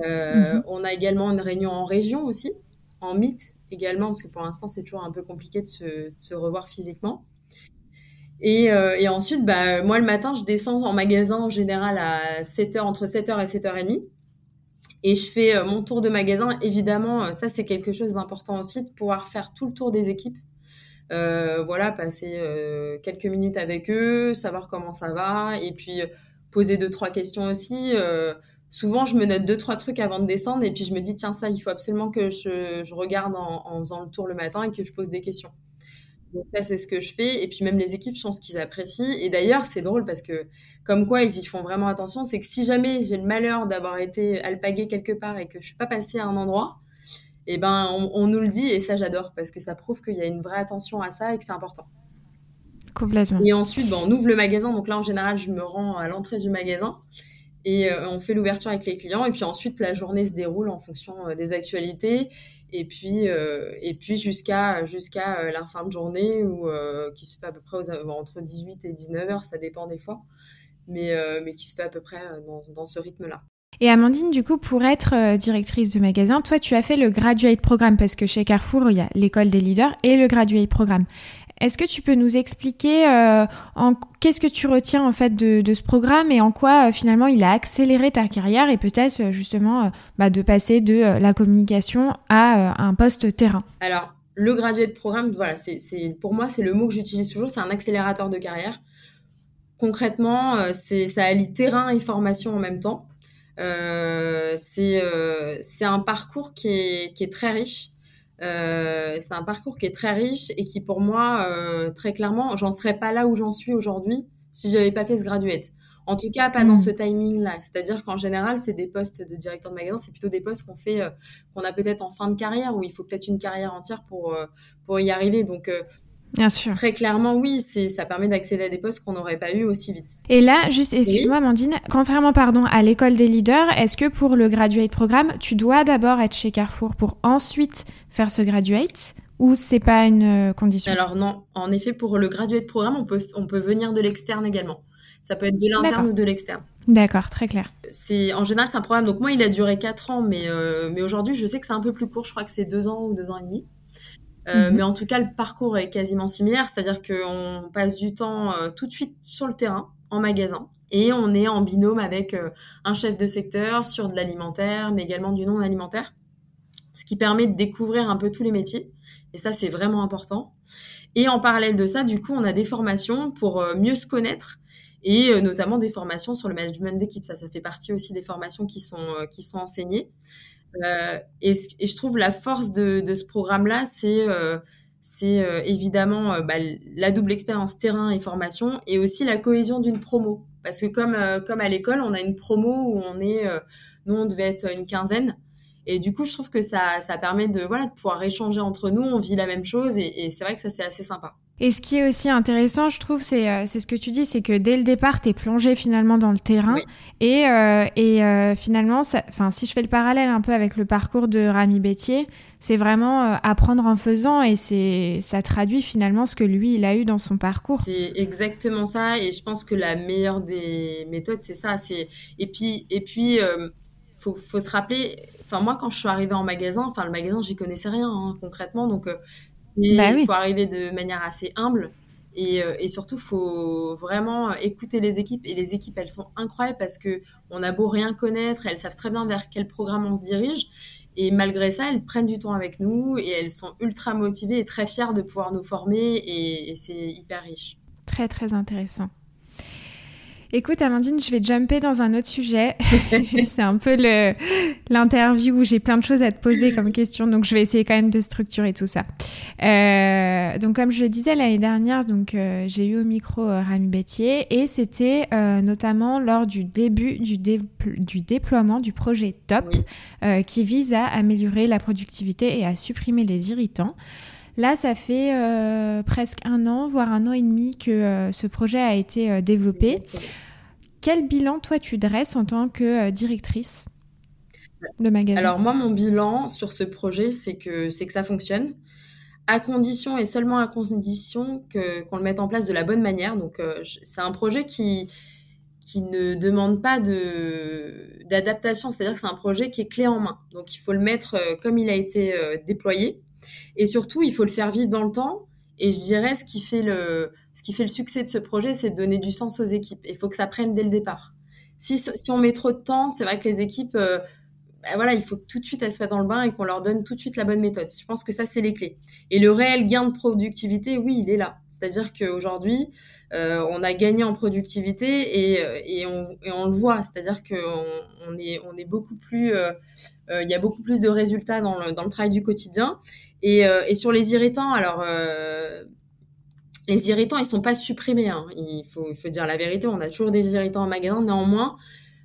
[0.00, 0.62] Mhm.
[0.66, 2.52] On a également une réunion en région aussi,
[3.00, 6.14] en mythe également, parce que pour l'instant c'est toujours un peu compliqué de se, de
[6.18, 7.24] se revoir physiquement.
[8.44, 12.80] Et, et, ensuite, bah, moi le matin, je descends en magasin en général à 7h,
[12.80, 14.02] entre 7h et 7h30
[15.02, 16.58] et je fais euh, mon tour de magasin.
[16.62, 20.10] Évidemment, euh, ça c'est quelque chose d'important aussi de pouvoir faire tout le tour des
[20.10, 20.36] équipes.
[21.10, 26.00] Euh, voilà, passer euh, quelques minutes avec eux, savoir comment ça va, et puis
[26.50, 27.92] poser deux trois questions aussi.
[28.72, 31.14] Souvent, je me note deux trois trucs avant de descendre, et puis je me dis
[31.14, 34.34] tiens ça, il faut absolument que je, je regarde en, en, faisant le tour le
[34.34, 35.50] matin et que je pose des questions.
[36.32, 37.44] Donc ça, c'est ce que je fais.
[37.44, 39.10] Et puis même les équipes sont ce qu'ils apprécient.
[39.20, 40.46] Et d'ailleurs, c'est drôle parce que
[40.86, 43.98] comme quoi ils y font vraiment attention, c'est que si jamais j'ai le malheur d'avoir
[43.98, 46.78] été alpagué quelque part et que je suis pas passée à un endroit,
[47.46, 50.22] eh ben on, nous le dit et ça j'adore parce que ça prouve qu'il y
[50.22, 51.84] a une vraie attention à ça et que c'est important.
[52.94, 53.40] Complètement.
[53.44, 54.72] Et ensuite, ben, on ouvre le magasin.
[54.72, 56.96] Donc là, en général, je me rends à l'entrée du magasin
[57.64, 59.24] et euh, on fait l'ouverture avec les clients.
[59.24, 62.28] Et puis ensuite, la journée se déroule en fonction euh, des actualités
[62.72, 67.38] et puis euh, et puis jusqu'à jusqu'à la fin de journée ou euh, qui se
[67.38, 70.22] fait à peu près entre 18 et 19 heures ça dépend des fois
[70.88, 73.42] mais mais qui se fait à peu près dans, dans ce rythme là
[73.80, 77.60] et Amandine, du coup, pour être directrice de magasin, toi, tu as fait le graduate
[77.60, 81.04] programme parce que chez Carrefour, il y a l'école des leaders et le graduate programme.
[81.62, 83.46] Est-ce que tu peux nous expliquer euh,
[84.18, 87.44] qu'est-ce que tu retiens en fait de, ce programme et en quoi euh, finalement il
[87.44, 92.82] a accéléré ta carrière et peut-être euh, justement bah, de passer de la communication à
[92.82, 93.62] un poste terrain?
[93.78, 97.60] Alors le graduate programme, voilà, c'est pour moi c'est le mot que j'utilise toujours, c'est
[97.60, 98.80] un accélérateur de carrière.
[99.78, 103.06] Concrètement, c'est ça allie terrain et formation en même temps.
[104.56, 105.00] c'est
[105.82, 107.91] un parcours qui est très riche
[108.42, 112.56] euh, c'est un parcours qui est très riche et qui, pour moi, euh, très clairement,
[112.56, 115.66] j'en serais pas là où j'en suis aujourd'hui si j'avais pas fait ce graduate.
[116.06, 116.78] En tout cas, pas dans hmm.
[116.78, 117.58] ce timing-là.
[117.60, 120.76] C'est-à-dire qu'en général, c'est des postes de directeur de magasin, c'est plutôt des postes qu'on
[120.76, 121.10] fait, euh,
[121.54, 124.36] qu'on a peut-être en fin de carrière, où il faut peut-être une carrière entière pour
[124.84, 125.44] pour y arriver.
[125.44, 125.70] Donc
[126.34, 126.72] Bien sûr.
[126.74, 130.18] Très clairement, oui, ça permet d'accéder à des postes qu'on n'aurait pas eu aussi vite.
[130.28, 134.48] Et là, juste, excuse-moi, Amandine, contrairement pardon à l'école des leaders, est-ce que pour le
[134.48, 139.80] graduate programme, tu dois d'abord être chez Carrefour pour ensuite faire ce graduate ou c'est
[139.80, 140.92] pas une euh, condition?
[140.92, 144.46] Alors non, en effet, pour le graduate programme, on peut on peut venir de l'externe
[144.46, 144.82] également.
[145.20, 146.62] Ça peut être de l'interne ou de l'externe.
[146.88, 147.70] D'accord, très clair.
[147.90, 149.04] C'est en général c'est un programme.
[149.04, 151.72] Donc moi, il a duré 4 ans, mais euh, mais aujourd'hui, je sais que c'est
[151.72, 152.24] un peu plus court.
[152.24, 153.66] Je crois que c'est 2 ans ou 2 ans et demi.
[154.48, 154.76] Euh, mhm.
[154.76, 158.70] Mais en tout cas, le parcours est quasiment similaire, c'est-à-dire qu'on passe du temps euh,
[158.70, 162.50] tout de suite sur le terrain, en magasin, et on est en binôme avec euh,
[162.84, 166.14] un chef de secteur sur de l'alimentaire, mais également du non alimentaire,
[166.92, 168.92] ce qui permet de découvrir un peu tous les métiers.
[169.32, 170.54] Et ça, c'est vraiment important.
[171.14, 174.58] Et en parallèle de ça, du coup, on a des formations pour mieux se connaître
[175.02, 177.24] et notamment des formations sur le management d'équipe.
[177.24, 180.10] Ça, ça fait partie aussi des formations qui sont qui sont enseignées.
[180.84, 184.58] Euh, et, je trouve la force de, de ce programme-là, c'est euh,
[185.22, 186.54] euh, évidemment bah,
[186.96, 190.44] la double expérience terrain et formation, et aussi la cohésion d'une promo.
[190.62, 193.44] Parce que comme comme à l'école, on a une promo où on est,
[194.06, 195.36] nous on devait être une quinzaine.
[195.86, 198.90] Et du coup, je trouve que ça, ça permet de, voilà, de pouvoir échanger entre
[198.90, 199.02] nous.
[199.02, 201.34] On vit la même chose et, et c'est vrai que ça, c'est assez sympa.
[201.60, 204.42] Et ce qui est aussi intéressant, je trouve, c'est euh, ce que tu dis, c'est
[204.42, 206.76] que dès le départ, tu es plongé finalement dans le terrain.
[207.20, 211.28] Et, euh, et euh, finalement, si je fais le parallèle un peu avec le parcours
[211.28, 212.26] de Rami Bétier,
[212.58, 216.96] c'est vraiment apprendre en faisant et c'est ça traduit finalement ce que lui, il a
[216.96, 217.80] eu dans son parcours.
[217.84, 219.18] C'est exactement ça.
[219.18, 221.76] Et je pense que la meilleure des méthodes, c'est ça.
[222.38, 223.68] Et puis, et puis euh,
[224.16, 225.16] faut, faut se rappeler,
[225.52, 228.38] enfin moi quand je suis arrivée en magasin, enfin le magasin j'y connaissais rien hein,
[228.40, 229.06] concrètement, donc
[229.76, 231.92] il bah faut arriver de manière assez humble.
[232.34, 235.42] Et, euh, et surtout, faut vraiment écouter les équipes.
[235.44, 238.96] Et les équipes, elles sont incroyables parce que on a beau rien connaître, elles savent
[238.96, 240.66] très bien vers quel programme on se dirige.
[241.16, 244.64] Et malgré ça, elles prennent du temps avec nous et elles sont ultra motivées et
[244.64, 246.16] très fières de pouvoir nous former.
[246.16, 247.76] Et, et c'est hyper riche.
[248.06, 249.10] Très, très intéressant.
[250.54, 252.76] Écoute, Amandine, je vais jumper dans un autre sujet.
[253.46, 253.96] c'est un peu
[254.90, 257.84] l'interview où j'ai plein de choses à te poser comme question, donc je vais essayer
[257.84, 259.02] quand même de structurer tout ça.
[259.62, 263.62] Euh, donc, comme je le disais l'année dernière, donc euh, j'ai eu au micro euh,
[263.62, 265.26] Rami Bétier et c'était
[265.62, 269.74] notamment lors du début du, du, déploiement du projet TOP
[270.46, 273.96] qui vise à améliorer la productivité et à supprimer les irritants.
[274.56, 278.46] Là, ça fait euh, presque un an, voire un an et demi que euh, ce
[278.46, 280.02] projet a été euh, développé.
[281.00, 283.86] Quel bilan, toi, tu dresses en tant que directrice
[285.00, 285.40] de magasin?
[285.40, 288.74] Alors moi, mon bilan sur ce projet, c'est que, que ça fonctionne,
[289.46, 293.36] à condition et seulement à condition qu'on le mette en place de la bonne manière.
[293.36, 293.60] Donc
[294.02, 295.08] c'est un projet qui,
[295.84, 300.20] qui ne demande pas de, d'adaptation, c'est-à-dire que c'est un projet qui est clé en
[300.20, 300.38] main.
[300.52, 303.20] Donc il faut le mettre euh, comme il a été euh, déployé.
[303.76, 305.48] Et surtout, il faut le faire vivre dans le temps.
[305.78, 308.74] Et je dirais, ce qui fait le, ce qui fait le succès de ce projet,
[308.74, 310.00] c'est de donner du sens aux équipes.
[310.04, 311.32] Il faut que ça prenne dès le départ.
[311.78, 313.98] Si, si on met trop de temps, c'est vrai que les équipes,
[314.82, 316.64] bah voilà, il faut que tout de suite elles soient dans le bain et qu'on
[316.64, 317.86] leur donne tout de suite la bonne méthode.
[317.96, 318.98] Je pense que ça, c'est les clés.
[319.30, 321.58] Et le réel gain de productivité, oui, il est là.
[321.68, 322.88] C'est-à-dire qu'aujourd'hui,
[323.32, 327.00] euh, on a gagné en productivité et, euh, et, on, le voit.
[327.02, 327.84] C'est-à-dire qu'on
[328.28, 329.72] on est, on est beaucoup plus, euh,
[330.28, 332.98] il y a beaucoup plus de résultats dans le, dans le travail du quotidien.
[333.42, 335.04] Et, et sur les irritants, alors
[336.88, 338.28] les irritants, ils sont pas supprimés.
[338.28, 338.46] Hein.
[338.56, 339.86] Il, faut, il faut dire la vérité.
[339.86, 341.22] On a toujours des irritants en magasin.
[341.22, 341.76] Néanmoins,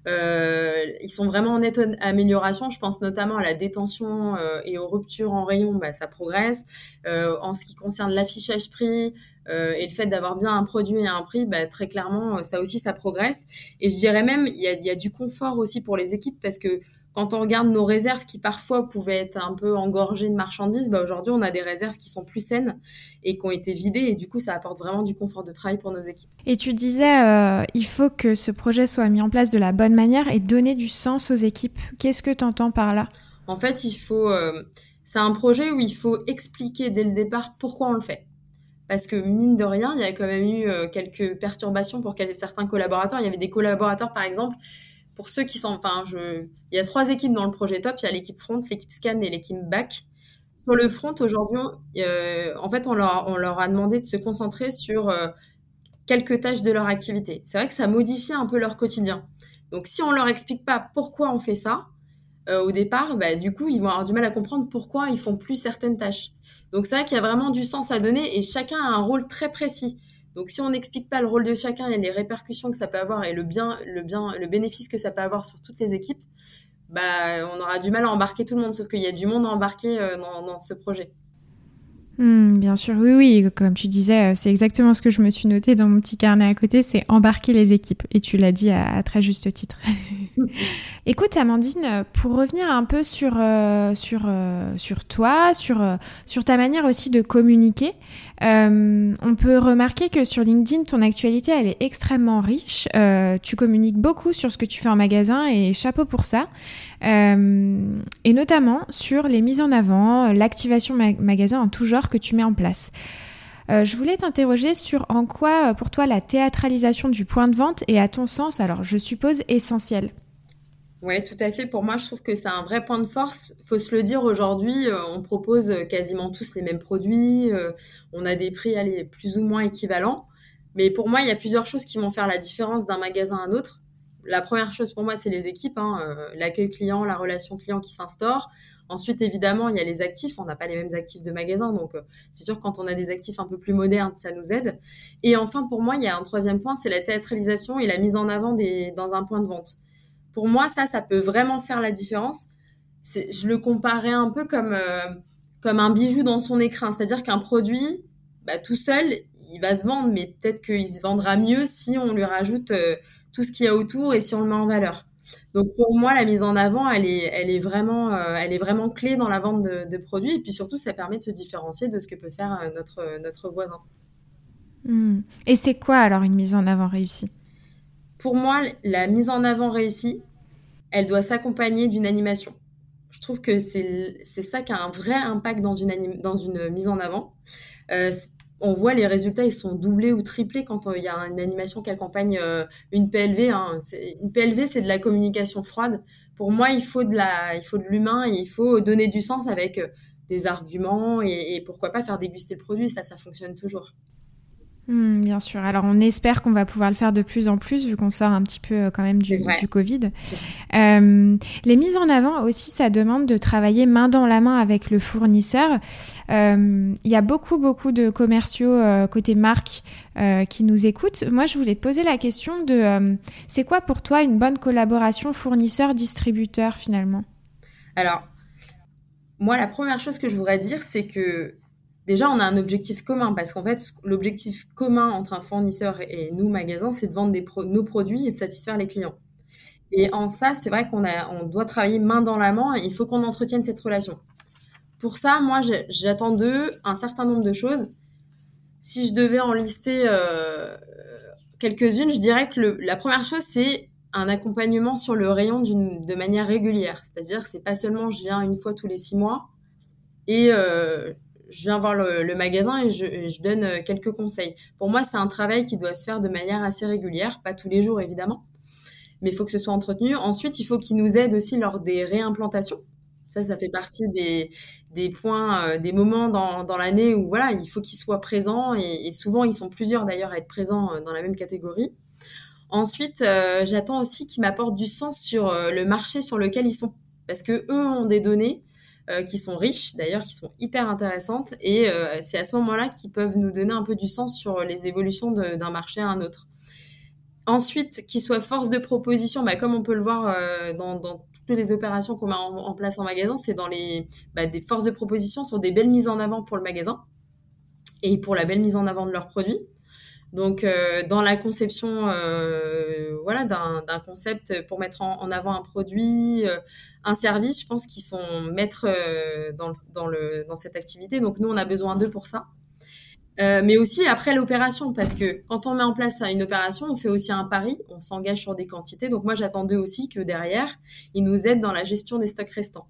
[0.07, 2.69] euh, ils sont vraiment en nette amélioration.
[2.69, 5.75] Je pense notamment à la détention euh, et aux ruptures en rayon.
[5.75, 6.65] Bah, ça progresse.
[7.05, 9.13] Euh, en ce qui concerne l'affichage prix
[9.49, 12.61] euh, et le fait d'avoir bien un produit et un prix, bah, très clairement, ça
[12.61, 13.47] aussi, ça progresse.
[13.79, 16.39] Et je dirais même, il y a, y a du confort aussi pour les équipes
[16.41, 16.79] parce que
[17.17, 21.01] quand on regarde nos réserves qui parfois pouvaient être un peu engorgées de marchandises, bah
[21.01, 22.77] aujourd'hui on a des réserves qui sont plus saines
[23.23, 25.79] et qui ont été vidées et du coup ça apporte vraiment du confort de travail
[25.79, 26.29] pour nos équipes.
[26.45, 29.71] Et tu disais euh, il faut que ce projet soit mis en place de la
[29.71, 31.79] bonne manière et donner du sens aux équipes.
[31.97, 33.09] Qu'est-ce que tu entends par là?
[33.47, 34.61] En fait il faut euh,
[35.03, 38.27] c'est un projet où il faut expliquer dès le départ pourquoi on le fait.
[38.87, 42.15] Parce que mine de rien, il y a quand même eu euh, quelques perturbations pour
[42.33, 43.19] certains collaborateurs.
[43.19, 44.55] Il y avait des collaborateurs, par exemple,
[45.17, 47.95] pour ceux qui sont, enfin, il y a trois équipes dans le projet Top.
[48.03, 50.05] Il y a l'équipe front, l'équipe scan et l'équipe back.
[50.63, 51.59] Sur le front, aujourd'hui,
[51.97, 55.29] euh, en fait, on leur, on leur a demandé de se concentrer sur euh,
[56.05, 57.41] quelques tâches de leur activité.
[57.43, 59.25] C'est vrai que ça modifie un peu leur quotidien.
[59.71, 61.87] Donc, si on leur explique pas pourquoi on fait ça,
[62.47, 65.17] euh, au départ, bah, du coup, ils vont avoir du mal à comprendre pourquoi ils
[65.17, 66.29] font plus certaines tâches.
[66.71, 69.01] Donc, c'est vrai qu'il y a vraiment du sens à donner et chacun a un
[69.01, 69.97] rôle très précis.
[70.37, 72.99] Donc si on n'explique pas le rôle de chacun et les répercussions que ça peut
[72.99, 75.95] avoir et le bien, le bien, le bénéfice que ça peut avoir sur toutes les
[75.95, 76.21] équipes,
[76.89, 78.75] bah on aura du mal à embarquer tout le monde.
[78.75, 81.09] Sauf qu'il y a du monde à embarquer euh, dans, dans, ce projet.
[82.19, 85.31] Mmh, bien sûr, oui, oui, comme tu disais, euh, c'est exactement ce que je me
[85.31, 88.03] suis noté dans mon petit carnet à côté, c'est embarquer les équipes.
[88.11, 89.79] Et tu l'as dit à, à, très juste titre.
[91.09, 95.95] Écoute, Amandine, pour revenir un peu sur, euh, sur, euh, sur toi, sur, euh,
[96.25, 97.93] sur ta manière aussi de communiquer,
[98.43, 102.87] euh, on peut remarquer que sur LinkedIn, ton actualité, elle est extrêmement riche.
[102.95, 106.45] Euh, tu communiques beaucoup sur ce que tu fais en magasin et chapeau pour ça.
[107.03, 112.17] Euh, et notamment sur les mises en avant, l'activation ma magasin en tout genre que
[112.17, 112.91] tu mets en place.
[113.69, 117.99] Je voulais t'interroger sur en quoi, pour toi, la théâtralisation du point de vente est,
[117.99, 120.11] à ton sens, alors je suppose, essentielle.
[121.03, 121.67] Oui, tout à fait.
[121.67, 123.55] Pour moi, je trouve que c'est un vrai point de force.
[123.63, 127.51] Faut se le dire aujourd'hui, euh, on propose quasiment tous les mêmes produits.
[127.51, 127.71] Euh,
[128.13, 130.27] on a des prix allez, plus ou moins équivalents.
[130.75, 133.37] Mais pour moi, il y a plusieurs choses qui vont faire la différence d'un magasin
[133.37, 133.81] à un autre.
[134.25, 137.79] La première chose pour moi, c'est les équipes, hein, euh, l'accueil client, la relation client
[137.79, 138.49] qui s'instaure.
[138.89, 140.39] Ensuite, évidemment, il y a les actifs.
[140.39, 142.01] On n'a pas les mêmes actifs de magasin, donc euh,
[142.33, 144.79] c'est sûr quand on a des actifs un peu plus modernes, ça nous aide.
[145.23, 147.99] Et enfin, pour moi, il y a un troisième point, c'est la théâtralisation et la
[147.99, 149.77] mise en avant des, dans un point de vente
[150.37, 152.49] pour moi, ça, ça peut vraiment faire la différence.
[153.03, 155.09] Je le comparais un peu comme, euh,
[155.61, 156.91] comme un bijou dans son écrin.
[156.91, 158.05] C'est-à-dire qu'un produit,
[158.45, 159.11] bah, tout seul,
[159.51, 162.95] il va se vendre, mais peut-être qu'il se vendra mieux si on lui rajoute euh,
[163.33, 165.07] tout ce qu'il y a autour et si on le met en valeur.
[165.55, 168.59] Donc pour moi, la mise en avant, elle est, elle est, vraiment, euh, elle est
[168.59, 170.35] vraiment clé dans la vente de, produits.
[170.35, 173.49] Et puis surtout, ça permet de se différencier de ce que peut faire notre, notre
[173.49, 173.79] voisin.
[174.83, 175.21] Mmh.
[175.47, 177.31] Et c'est quoi alors une mise en avant réussie?
[178.17, 180.23] Pour moi, la mise en avant réussie,
[180.91, 182.53] elle doit s'accompagner d'une animation.
[183.11, 186.87] Je trouve que c'est ça qui a un vrai impact dans une, dans une mise
[186.87, 187.33] en avant.
[187.91, 188.11] Euh,
[188.59, 191.39] on voit les résultats, ils sont doublés ou triplés quand euh, il y a une
[191.39, 193.49] animation qui accompagne euh, une PLV.
[193.49, 193.79] Hein.
[194.21, 196.01] Une PLV, c'est de la communication froide.
[196.35, 199.47] Pour moi, il faut de la, il faut de l'humain, il faut donner du sens
[199.47, 199.79] avec
[200.27, 202.89] des arguments et, pourquoi pas faire déguster le produit.
[202.89, 203.93] Ça, ça fonctionne toujours.
[204.87, 205.59] Mmh, bien sûr.
[205.65, 208.31] Alors, on espère qu'on va pouvoir le faire de plus en plus, vu qu'on sort
[208.31, 209.99] un petit peu euh, quand même du, du Covid.
[210.75, 214.89] Euh, les mises en avant aussi, ça demande de travailler main dans la main avec
[214.89, 215.79] le fournisseur.
[216.31, 218.79] Euh, il y a beaucoup, beaucoup de commerciaux
[219.11, 219.83] côté marque
[220.49, 221.23] qui nous écoutent.
[221.29, 225.33] Moi, je voulais te poser la question de c'est quoi pour toi une bonne collaboration
[225.33, 227.23] fournisseur-distributeur finalement?
[227.95, 228.23] Alors,
[229.39, 231.53] moi, la première chose que je voudrais dire, c'est que
[232.07, 236.31] déjà, on a un objectif commun parce qu'en fait, l'objectif commun entre un fournisseur et
[236.33, 239.15] nous, magasins, c'est de vendre nos produits et de satisfaire les clients.
[239.91, 242.75] Et en ça, c'est vrai qu'on on doit travailler main dans la main.
[242.75, 244.19] Et il faut qu'on entretienne cette relation.
[244.99, 247.89] Pour ça, moi, j'attends d'eux un certain nombre de choses.
[248.81, 250.75] Si je devais en lister euh,
[251.59, 256.47] quelques-unes, je dirais que la première chose, c'est un accompagnement sur le rayon de manière
[256.47, 257.01] régulière.
[257.03, 259.49] C'est-à-dire, c'est pas seulement je viens une fois tous les six mois
[260.27, 261.13] et euh,
[261.49, 264.55] je viens voir le, magasin et je, donne euh, quelques conseils.
[264.77, 267.69] Pour moi, c'est un travail qui doit se faire de manière assez régulière, pas tous
[267.69, 268.43] les jours évidemment,
[269.21, 270.15] mais il faut que ce soit entretenu.
[270.15, 272.79] Ensuite, il faut qu'ils nous aident aussi lors des réimplantations.
[273.29, 277.81] Ça, ça fait partie des, points, euh, des moments dans, l'année où voilà, il faut
[277.81, 281.35] qu'ils soient présents et, souvent ils sont plusieurs d'ailleurs à être présents dans la même
[281.35, 281.91] catégorie.
[282.69, 286.73] Ensuite, euh, j'attends aussi qu'ils m'apportent du sens sur euh, le marché sur lequel ils
[286.73, 286.93] sont,
[287.25, 288.63] parce que eux ont des données
[289.09, 291.87] euh, qui sont riches, d'ailleurs, qui sont hyper intéressantes, et
[292.21, 295.31] c'est à ce moment-là qu'ils peuvent nous donner un peu du sens sur les évolutions
[295.31, 296.47] d'un marché à un autre.
[297.45, 300.35] Ensuite, qu'ils soient force de proposition, bah, comme on peut le voir
[300.77, 304.43] dans, dans, toutes les opérations qu'on met en, place en magasin, c'est dans les bah,
[304.67, 307.01] forces de proposition sur des belles mises en avant pour le magasin
[308.03, 309.59] et pour la belle mise en avant de leurs produits.
[310.33, 316.45] Donc, euh, dans la conception, euh, voilà, d'un concept pour mettre en, avant un produit,
[316.45, 316.57] euh,
[317.03, 318.87] un service, je pense qu'ils sont maîtres
[319.57, 321.19] dans, dans, cette activité.
[321.19, 322.47] Donc, nous, on a besoin d'eux pour ça.
[323.37, 327.09] mais aussi après l'opération, parce que quand on met en place une opération, on fait
[327.09, 329.09] aussi un pari, on s'engage sur des quantités.
[329.09, 330.79] Donc moi, j'attends d'eux aussi que derrière,
[331.13, 332.87] ils nous aident dans la gestion des stocks restants.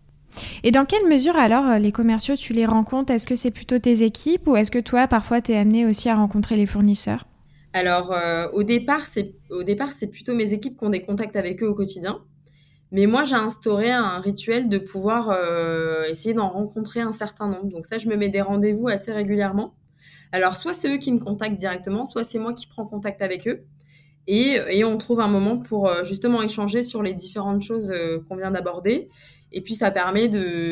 [0.64, 3.14] Et dans quelle mesure alors les commerciaux, tu les rencontres?
[3.14, 6.10] Est-ce que c'est plutôt tes équipes ou est-ce que toi, parfois, tu es amené aussi
[6.10, 7.26] à rencontrer les fournisseurs?
[7.74, 9.36] Alors, euh, au départ, c'est
[10.12, 12.20] plutôt mes équipes qui ont des contacts avec eux au quotidien.
[12.92, 17.68] Mais moi, j'ai instauré un rituel de pouvoir euh, essayer d'en rencontrer un certain nombre.
[17.68, 19.76] Donc ça, je me mets des rendez-vous assez régulièrement.
[20.32, 23.48] Alors, soit c'est eux qui me contactent directement, soit c'est moi qui prends contact avec
[23.48, 23.66] eux.
[24.26, 27.94] Et, et on trouve un moment pour euh, justement échanger sur les différentes choses
[28.28, 29.10] qu'on vient d'aborder.
[29.52, 30.28] Et puis, ça permet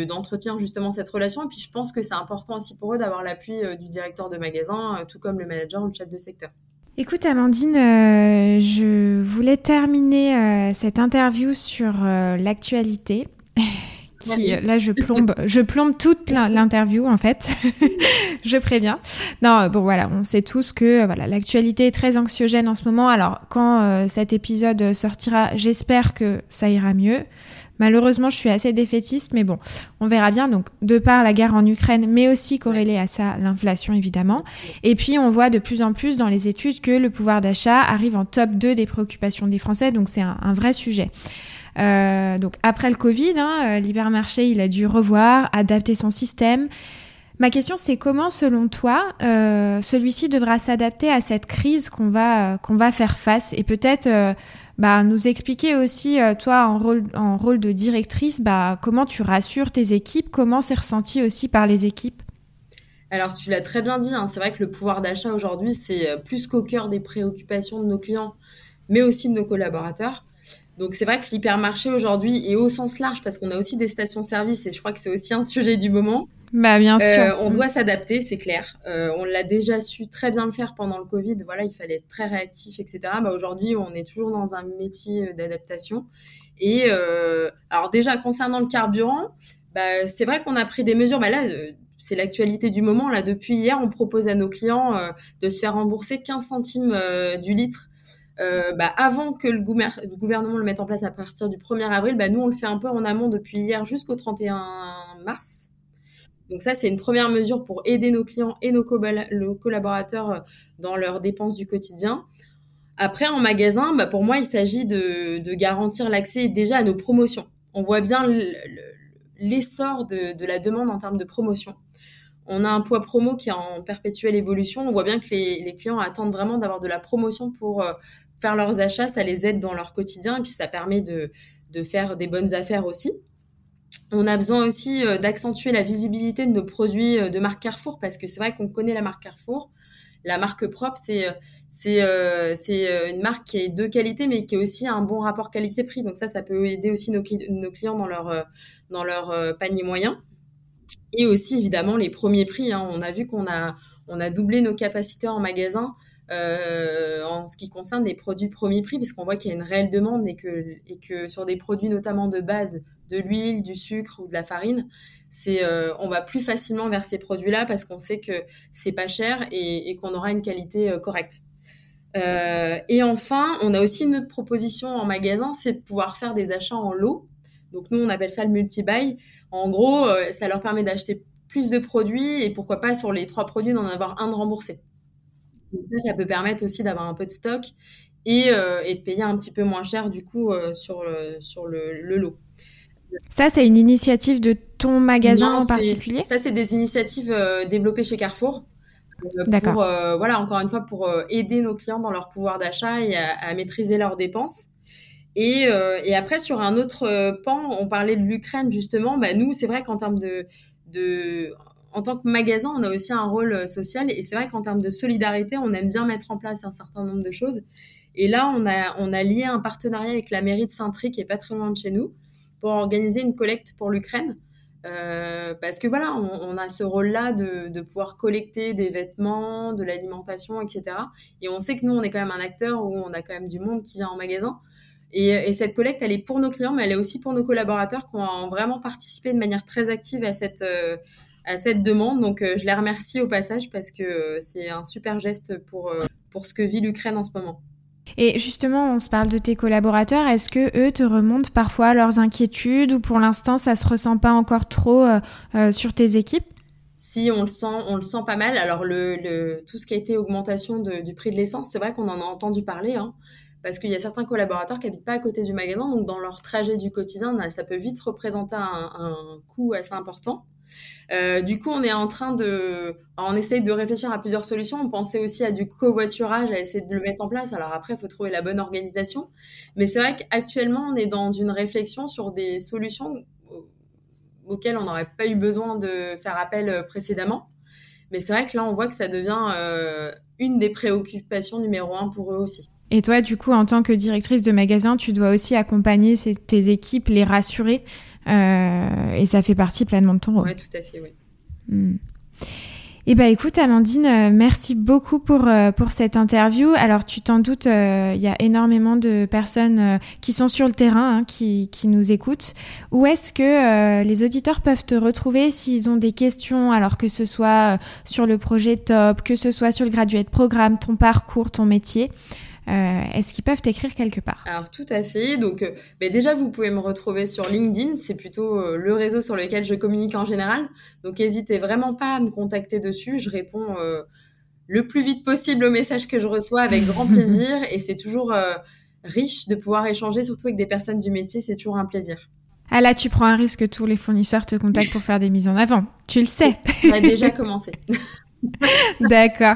[0.06, 1.44] d'entretenir justement cette relation.
[1.44, 4.38] Et puis, je pense que c'est important aussi pour eux d'avoir l'appui du directeur de
[4.38, 6.50] magasin, tout comme le manager ou le chef de secteur.
[6.98, 13.28] Écoute Amandine, euh, je voulais terminer euh, cette interview sur euh, l'actualité.
[14.64, 17.56] là, je plombe, je plombe toute l'interview en fait.
[18.46, 19.00] je préviens.
[19.42, 23.10] Non, bon voilà, on sait tous que voilà, l'actualité est très anxiogène en ce moment.
[23.10, 27.20] Alors quand cet épisode sortira, j'espère que ça ira mieux.
[27.80, 29.60] Malheureusement, je suis assez défaitiste, mais bon,
[30.00, 30.48] on verra bien.
[30.48, 34.44] Donc, de par la guerre en Ukraine, mais aussi corrélée à ça, l'inflation évidemment.
[34.84, 37.82] Et puis, on voit de plus en plus dans les études que le pouvoir d'achat
[37.82, 41.12] arrive en top 2 des préoccupations des Français, donc c'est un, vrai sujet.
[41.78, 46.68] Euh, donc, après le Covid, hein, euh, l'hypermarché, il a dû revoir, adapter son système.
[47.40, 52.58] Ma question, c'est comment, selon toi, euh, celui-ci devra s'adapter à cette crise qu'on va,
[52.60, 53.54] qu'on va faire face?
[53.58, 54.08] Et peut-être
[54.78, 59.70] bah, nous expliquer aussi, toi, en rôle, en rôle de directrice, bah, comment tu rassures
[59.70, 62.22] tes équipes, comment c'est ressenti aussi par les équipes?
[63.12, 66.24] Alors, tu l'as très bien dit, hein, c'est vrai que le pouvoir d'achat aujourd'hui, c'est
[66.24, 68.34] plus qu'au cœur des préoccupations de nos clients,
[68.88, 70.24] mais aussi de nos collaborateurs.
[70.78, 73.88] Donc, c'est vrai que l'hypermarché aujourd'hui est au sens large parce qu'on a aussi des
[73.88, 76.28] stations-service et je crois que c'est aussi un sujet du moment.
[76.56, 77.08] Bah, bien sûr.
[77.08, 78.78] Euh, on doit s'adapter, c'est clair.
[78.88, 81.36] Euh, on l'a déjà su très bien le faire pendant le Covid.
[81.46, 83.00] Voilà, il fallait être très réactif, etc.
[83.22, 86.06] Bah, aujourd'hui, on est toujours dans un métier d'adaptation.
[86.60, 89.36] Et euh, alors déjà, concernant le carburant,
[89.74, 91.20] bah, c'est vrai qu'on a pris des mesures.
[91.20, 91.44] Bah, là,
[91.98, 93.10] c'est l'actualité du moment.
[93.10, 94.94] Là, depuis hier, on propose à nos clients
[95.42, 96.98] de se faire rembourser 15 centimes
[97.42, 97.90] du litre.
[98.38, 102.30] Bah, avant que le, gouvernement le mette en place à partir du 1er avril, bah,
[102.30, 104.62] nous on le fait un peu en amont depuis hier jusqu'au 31
[105.26, 105.70] mars.
[106.50, 110.40] Donc ça, c'est une première mesure pour aider nos clients et nos, collaborateurs euh,
[110.80, 112.26] dans leurs dépenses du quotidien.
[112.98, 117.48] Après, en magasin, bah, pour moi, il s'agit de, garantir l'accès déjà à nos promotions.
[117.74, 118.28] On voit bien
[119.40, 121.76] l'essor de, la demande en termes de promotion.
[122.48, 124.88] On a un poids promo qui est en perpétuelle évolution.
[124.88, 127.92] On voit bien que les, clients attendent vraiment d'avoir de la promotion pour euh,
[128.40, 129.08] faire leurs achats.
[129.08, 131.32] Ça les aide dans leur quotidien et puis ça permet de
[131.84, 133.12] faire des bonnes affaires aussi.
[134.12, 138.00] On a besoin aussi euh, d'accentuer la visibilité de nos produits euh, de marque Carrefour
[138.00, 139.72] parce que c'est vrai qu'on connaît la marque Carrefour.
[140.24, 144.58] La marque propre, c'est euh, c'est une marque qui est de qualité mais qui est
[144.58, 146.02] aussi un bon rapport qualité-prix.
[146.02, 148.46] Donc ça, ça peut aider aussi nos, clients dans leur
[148.90, 150.20] dans leur panier moyen.
[151.16, 152.74] Et aussi évidemment les premiers prix.
[152.74, 152.88] Hein.
[152.92, 153.76] On a vu qu'on a
[154.08, 155.94] on a doublé nos capacités en magasin.
[156.32, 159.90] En ce qui concerne les produits premier prix, puisqu'on voit qu'il y a une réelle
[159.90, 164.20] demande et que, et que sur des produits notamment de base de l'huile, du sucre
[164.24, 164.88] ou de la farine,
[165.30, 169.08] c'est euh, on va plus facilement vers ces produits-là parce qu'on sait que c'est pas
[169.08, 171.42] cher et, qu'on aura une qualité euh, correcte.
[172.16, 176.52] et enfin, on a aussi une autre proposition en magasin, c'est de pouvoir faire des
[176.52, 177.28] achats en lot.
[177.74, 179.18] Donc nous, on appelle ça le multi-buy.
[179.52, 183.46] En gros, ça leur permet d'acheter plus de produits et pourquoi pas sur les trois
[183.46, 184.82] produits d'en avoir un de remboursé.
[185.92, 187.64] Ça, ça peut permettre aussi d'avoir un peu de stock
[188.26, 188.50] et,
[188.86, 192.18] et, de payer un petit peu moins cher du coup sur, le, sur le, le
[192.18, 192.38] lot.
[193.30, 196.24] Ça, c'est une initiative de ton magasin en particulier?
[196.24, 198.66] Ça, c'est des initiatives euh, développées chez Carrefour.
[199.24, 199.82] Euh, D'accord.
[199.82, 203.54] Euh, voilà, encore une fois, pour aider nos clients dans leur pouvoir d'achat et à,
[203.54, 204.68] maîtriser leurs dépenses.
[205.36, 205.68] Et,
[206.04, 209.18] et, après, sur un autre pan, on parlait de l'Ukraine, justement.
[209.18, 210.48] Bah, nous, c'est vrai qu'en termes de,
[210.88, 211.54] de...
[211.96, 214.12] En tant que magasin, on a aussi un rôle social.
[214.12, 217.06] Et c'est vrai qu'en termes de solidarité, on aime bien mettre en place un certain
[217.06, 217.62] nombre de choses.
[218.16, 218.66] Et là, on
[219.14, 221.78] a, lié un partenariat avec la mairie de Saint-Tri, qui est pas très loin de
[221.78, 222.14] chez nous
[222.60, 224.38] pour organiser une collecte pour l'Ukraine.
[224.86, 230.60] Euh, parce que voilà, on, a ce rôle-là de, pouvoir collecter des vêtements, de l'alimentation,
[230.62, 230.98] etc.
[231.42, 233.34] Et on sait que nous, on est quand même un acteur où on a quand
[233.34, 234.60] même du monde qui vient en magasin.
[235.14, 238.06] Et, cette collecte, elle est pour nos clients, mais elle est aussi pour nos collaborateurs
[238.10, 240.98] qui ont vraiment participé de manière très active à cette, euh,
[241.46, 242.22] à cette demande.
[242.22, 245.94] Donc, euh, je les remercie au passage parce que c'est un super geste pour,
[246.32, 247.62] pour ce que vit l'Ukraine en ce moment.
[248.18, 250.28] Et justement, on se parle de tes collaborateurs.
[250.28, 254.32] Est-ce que eux te remontent parfois leurs inquiétudes ou pour l'instant ça se ressent pas
[254.32, 255.20] encore trop euh,
[255.56, 256.46] euh, sur tes équipes?
[257.00, 258.58] Si on le sent, on le sent pas mal.
[258.58, 262.08] Alors le, tout ce qui a été augmentation du prix de l'essence, c'est vrai qu'on
[262.08, 263.14] en a entendu parler, hein,
[263.62, 266.18] parce qu'il y a certains collaborateurs qui habitent pas à côté du magasin, donc dans
[266.18, 269.16] leur trajet du quotidien, ça peut vite représenter un
[269.54, 270.46] coût assez important.
[271.12, 274.80] Euh, du coup, on est en train de, on essaye de réfléchir à plusieurs solutions.
[274.82, 277.54] On pensait aussi à du covoiturage, à essayer de le mettre en place.
[277.54, 279.30] Alors après, il faut trouver la bonne organisation.
[279.76, 283.26] Mais c'est vrai qu'actuellement, on est dans une réflexion sur des solutions
[284.48, 287.48] auxquelles on n'aurait pas eu besoin de faire appel euh, précédemment.
[288.12, 291.96] Mais c'est vrai que là, on voit que ça devient euh, une des préoccupations numéro
[291.96, 292.70] un pour eux aussi.
[292.92, 296.16] Et toi, du coup, en tant que directrice de magasin, tu dois aussi accompagner
[296.48, 297.84] tes équipes, les rassurer
[298.28, 300.48] et ça fait partie pleinement de ton rôle.
[300.48, 301.10] Oui, tout à fait, oui.
[301.68, 301.98] Hmm.
[303.08, 306.70] Eh bien, écoute, Amandine, euh, merci beaucoup pour, euh, pour cette interview.
[306.76, 311.18] Alors, tu t'en doutes, il y a énormément de personnes qui sont sur le terrain,
[311.18, 312.56] hein, qui, qui, nous écoutent.
[312.92, 317.26] Où est-ce que les auditeurs peuvent te retrouver s'ils ont des questions, alors que ce
[317.26, 321.66] soit sur le projet Top, que ce soit sur le graduate programme, ton parcours, ton
[321.66, 322.10] métier?
[322.68, 325.38] Euh, est-ce qu'ils peuvent t'écrire quelque part Alors tout à fait.
[325.38, 329.22] Donc euh, ben, déjà vous pouvez me retrouver sur LinkedIn, c'est plutôt euh, le réseau
[329.22, 330.68] sur lequel je communique en général.
[331.04, 333.20] Donc n'hésitez vraiment pas à me contacter dessus.
[333.20, 333.76] Je réponds
[334.68, 338.34] le plus vite possible aux messages que je reçois avec grand plaisir et c'est toujours
[339.04, 341.42] riche de pouvoir échanger, surtout avec des personnes du métier.
[341.42, 342.18] C'est toujours un plaisir.
[342.72, 345.30] Ah là, tu prends un risque que tous les fournisseurs te contactent pour faire des
[345.30, 345.86] mises en avant.
[346.08, 346.58] Tu le sais.
[346.66, 347.72] Ça a déjà commencé.
[349.00, 349.56] D'accord.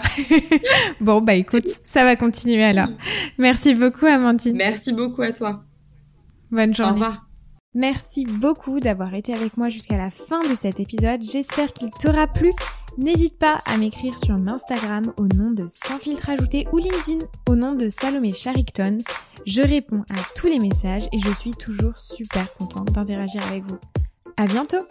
[1.02, 2.90] bon, bah écoute, ça va continuer alors.
[3.38, 4.56] Merci beaucoup, Amandine.
[4.58, 5.64] Merci beaucoup à toi.
[6.52, 6.92] Bonne journée.
[6.92, 7.30] Au revoir.
[7.76, 11.22] Merci beaucoup d'avoir été avec moi jusqu'à la fin de cet épisode.
[11.22, 12.50] J'espère qu'il t'aura plu.
[12.98, 17.56] N'hésite pas à m'écrire sur Instagram au nom de Sans filtre ajouté ou LinkedIn au
[17.56, 18.98] nom de Salomé Charicton.
[19.46, 23.78] Je réponds à tous les messages et je suis toujours super contente d'interagir avec vous.
[24.36, 24.86] À bientôt!